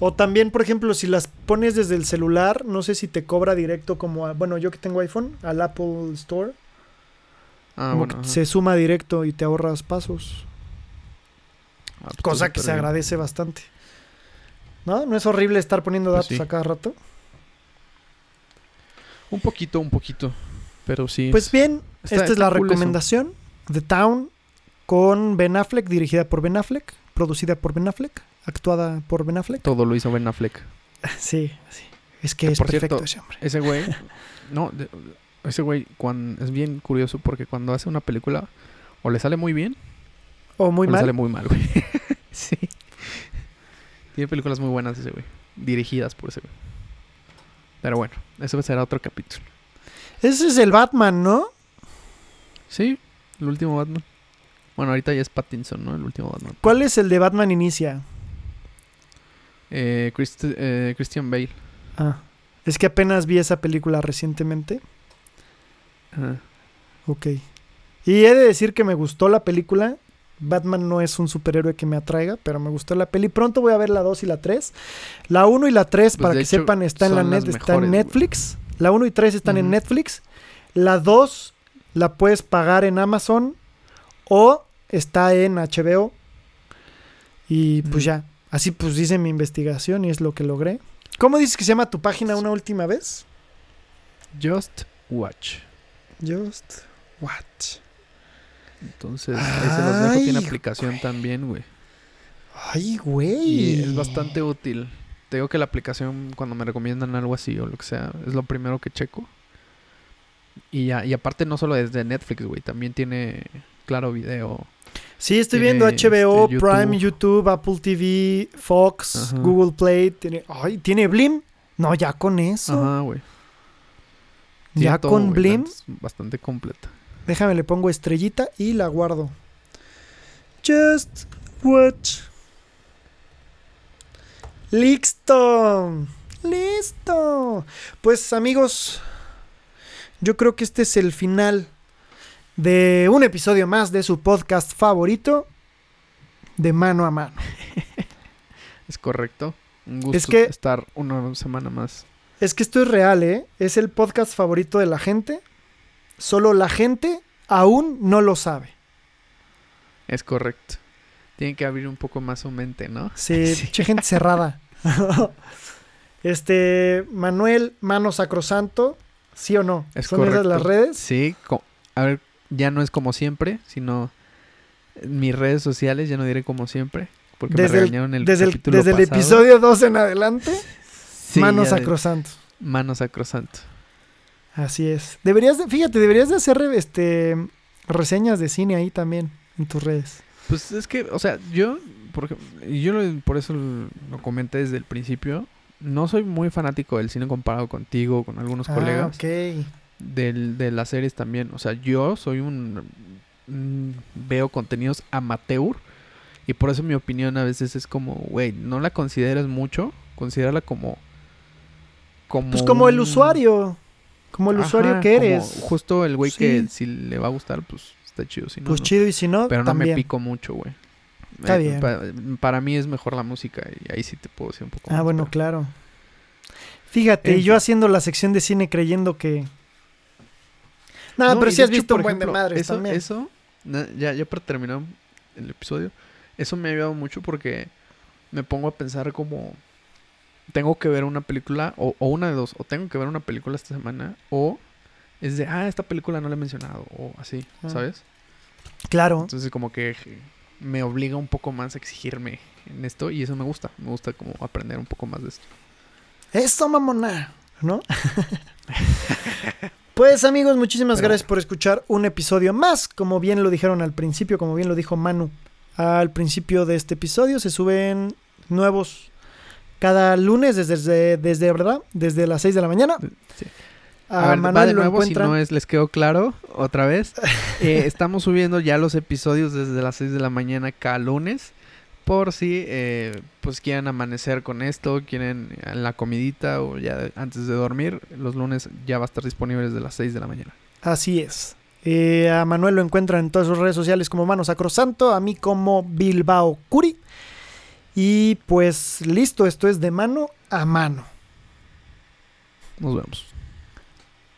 [0.00, 3.54] O también, por ejemplo, si las pones desde el celular, no sé si te cobra
[3.54, 6.52] directo como, a- bueno, yo que tengo iPhone, al Apple Store,
[7.76, 8.22] Ah, como bueno.
[8.22, 10.44] que se suma directo y te ahorras pasos.
[12.00, 12.76] Ah, pues Cosa que se bien.
[12.76, 13.62] agradece bastante.
[14.86, 15.04] ¿No?
[15.04, 16.42] ¿No es horrible estar poniendo Pues datos sí.
[16.42, 16.94] a cada rato?
[19.30, 20.32] Un poquito, un poquito.
[20.86, 21.28] Pero sí.
[21.30, 22.64] Pues es- bien, está- esta es la cool eso.
[22.64, 23.32] recomendación.
[23.70, 24.30] The Town
[24.86, 29.60] con Ben Affleck, dirigida por Ben Affleck, producida por Ben Affleck, actuada por Ben Affleck.
[29.60, 30.62] Todo lo hizo Ben Affleck.
[31.18, 31.82] Sí, sí.
[32.22, 33.38] Es que Que, es por perfecto cierto, ese hombre.
[33.40, 33.84] Ese güey.
[34.52, 34.70] no,
[35.42, 38.48] ese güey cuando, es bien curioso porque cuando hace una película
[39.02, 39.76] o le sale muy bien
[40.58, 41.00] O muy o le mal.
[41.00, 41.60] sale muy mal, güey.
[42.30, 42.56] sí.
[44.14, 45.24] Tiene películas muy buenas ese güey.
[45.56, 46.52] Dirigidas por ese güey.
[47.82, 49.44] Pero bueno, eso será otro capítulo.
[50.22, 51.46] Ese es el Batman, ¿no?
[52.68, 52.96] Sí,
[53.40, 54.04] el último Batman.
[54.78, 55.96] Bueno, ahorita ya es Pattinson, ¿no?
[55.96, 56.54] El último Batman.
[56.60, 58.00] ¿Cuál es el de Batman Inicia?
[59.72, 61.48] Eh, Christ- eh, Christian Bale.
[61.96, 62.18] Ah,
[62.64, 64.80] es que apenas vi esa película recientemente.
[66.12, 66.36] Ajá.
[67.08, 67.26] Ok.
[68.06, 69.96] Y he de decir que me gustó la película.
[70.38, 73.28] Batman no es un superhéroe que me atraiga, pero me gustó la peli.
[73.28, 74.72] Pronto voy a ver la 2 y la 3.
[75.26, 77.74] La 1 y la 3, Pues, para que hecho, sepan, está en, la net, está
[77.74, 77.90] en mejores.
[77.90, 78.58] Netflix.
[78.78, 79.72] La 1 y 3 están en Ujú.
[79.72, 80.22] Netflix.
[80.74, 81.52] La 2
[81.94, 83.56] la puedes pagar en Amazon
[84.30, 86.12] o está en HBO.
[87.48, 88.24] Y pues ya.
[88.50, 90.80] Así pues dice mi investigación y es lo que logré.
[91.18, 93.26] ¿Cómo dices que se llama tu página una última vez?
[94.40, 95.56] Just Watch.
[96.20, 96.82] Just
[97.20, 97.78] Watch.
[98.80, 100.24] Entonces, ahí se los dejo.
[100.24, 101.00] Tiene aplicación güey.
[101.00, 101.64] también, güey.
[102.54, 103.36] Ay, güey.
[103.36, 104.88] Y es bastante útil.
[105.28, 108.34] Te digo que la aplicación, cuando me recomiendan algo así o lo que sea, es
[108.34, 109.28] lo primero que checo.
[110.70, 113.44] Y ya, y aparte no solo desde Netflix, güey, también tiene
[113.86, 114.66] claro video.
[115.18, 116.60] Sí, estoy viendo HBO, este, YouTube.
[116.60, 119.38] Prime, YouTube, Apple TV, Fox, Ajá.
[119.38, 120.12] Google Play.
[120.12, 121.42] Tiene, ay, ¿tiene Blim?
[121.76, 122.72] No, ya con eso.
[122.80, 123.20] Ajá, güey.
[124.74, 125.66] ya con güey, Blim.
[126.00, 126.88] Bastante completa.
[127.26, 129.28] Déjame, le pongo estrellita y la guardo.
[130.64, 131.24] Just
[131.64, 132.20] watch.
[134.70, 136.06] Listo.
[136.44, 137.66] Listo.
[138.00, 139.00] Pues amigos,
[140.20, 141.66] yo creo que este es el final
[142.58, 145.46] de un episodio más de su podcast favorito,
[146.56, 147.34] de mano a mano.
[148.88, 149.54] Es correcto.
[149.86, 152.04] Un gusto Es que- estar una semana más.
[152.40, 153.46] Es que esto es real, ¿eh?
[153.58, 155.40] Es el podcast favorito de la gente.
[156.18, 158.70] Solo la gente aún no lo sabe.
[160.08, 160.76] Es correcto.
[161.36, 163.10] Tienen que abrir un poco más su mente, ¿no?
[163.14, 163.54] Sí,
[163.84, 164.58] gente cerrada.
[166.22, 168.96] este, Manuel Mano Sacrosanto,
[169.34, 169.84] ¿sí o no?
[169.94, 170.48] Es ¿Son esas correcto.
[170.48, 170.96] las redes?
[170.96, 171.36] Sí,
[171.94, 172.20] a ver,
[172.50, 174.10] ya no es como siempre, sino
[175.00, 178.24] en mis redes sociales, ya no diré como siempre, porque Desde me el- regañaron el
[178.24, 180.52] desde el, capítulo desde el episodio 2 en adelante,
[181.28, 182.30] Sí, Mano ya de- Sacrosanto.
[182.58, 183.58] Mano sacrosanto.
[184.54, 185.18] Así es.
[185.22, 187.36] Deberías de, fíjate, deberías de hacer este
[187.86, 190.22] reseñas de cine ahí también en tus redes.
[190.48, 191.78] Pues es que, o sea, yo,
[192.12, 195.46] por, ejemplo, y yo lo- por eso lo comenté desde el principio,
[195.80, 199.04] no soy muy fanático del cine comparado contigo, con algunos colegas.
[199.04, 199.66] Ah, ok.
[199.98, 201.50] Del, de las series también.
[201.54, 202.88] O sea, yo soy un,
[203.48, 205.76] un- Veo contenidos amateur.
[206.46, 209.92] Y por eso mi opinión a veces es como, güey, no la consideres mucho.
[210.16, 210.96] Considérala como.
[212.26, 213.76] Como Pues como el usuario.
[214.30, 215.60] Como el Ajá, usuario que eres.
[215.62, 218.48] Justo el güey que si le va a gustar, pues está chido.
[218.48, 218.84] Si no, pues no.
[218.84, 220.72] chido y si no, Pero no me pico mucho, güey.
[221.38, 221.80] Está Eh, bien.
[221.80, 222.00] pa-
[222.40, 224.94] para mí es mejor la música y ahí sí te puedo decir un poco Ah,
[224.96, 225.66] más, bueno, pero- claro.
[226.90, 229.44] Fíjate, En yo haciendo la sección de cine creyendo que.
[231.18, 232.96] No, No, pero sí de has hecho, visto un buen de ejemplo, madres eso, también.
[232.96, 233.28] Eso,
[233.98, 234.80] ya, ya para terminar
[235.36, 235.90] el episodio,
[236.38, 237.68] eso me ha ayudado mucho porque
[238.32, 239.54] me pongo a pensar como
[240.52, 243.20] tengo que ver una película, o, o una de dos, o tengo que ver una
[243.20, 244.58] película esta semana, o
[245.20, 247.68] es de, ah, esta película no la he mencionado, o así, Ah.
[247.68, 248.02] ¿sabes?
[248.88, 249.22] Claro.
[249.22, 249.94] Entonces como que
[250.60, 254.12] me obliga un poco más a exigirme en esto y eso me gusta, me gusta
[254.12, 255.44] como aprender un poco más de esto.
[256.32, 257.32] Eso, mamona.
[257.60, 257.80] ¿No?
[259.98, 262.86] pues amigos, muchísimas Pero gracias por escuchar un episodio más.
[262.86, 265.28] Como bien lo dijeron al principio, como bien lo dijo Manu
[265.74, 268.14] al principio de este episodio, se suben
[268.48, 269.10] nuevos
[269.80, 271.80] cada lunes desde, desde, desde, ¿verdad?
[271.92, 272.96] Desde las 6 de la mañana.
[273.36, 273.46] Sí.
[274.08, 277.14] A, A ver, va de nuevo, si no es, les quedó claro, otra vez.
[277.60, 281.50] Eh, estamos subiendo ya los episodios desde las 6 de la mañana cada lunes.
[282.08, 287.46] Por si, eh, pues, quieren amanecer con esto, quieren en la comidita o ya antes
[287.46, 288.00] de dormir.
[288.16, 290.54] Los lunes ya va a estar disponible desde las 6 de la mañana.
[290.80, 291.54] Así es.
[291.84, 295.34] Eh, a Manuel lo encuentran en todas sus redes sociales como Mano Sacrosanto, a mí
[295.34, 296.96] como Bilbao Curi.
[297.94, 301.04] Y pues listo, esto es de mano a mano.
[302.78, 303.27] Nos vemos.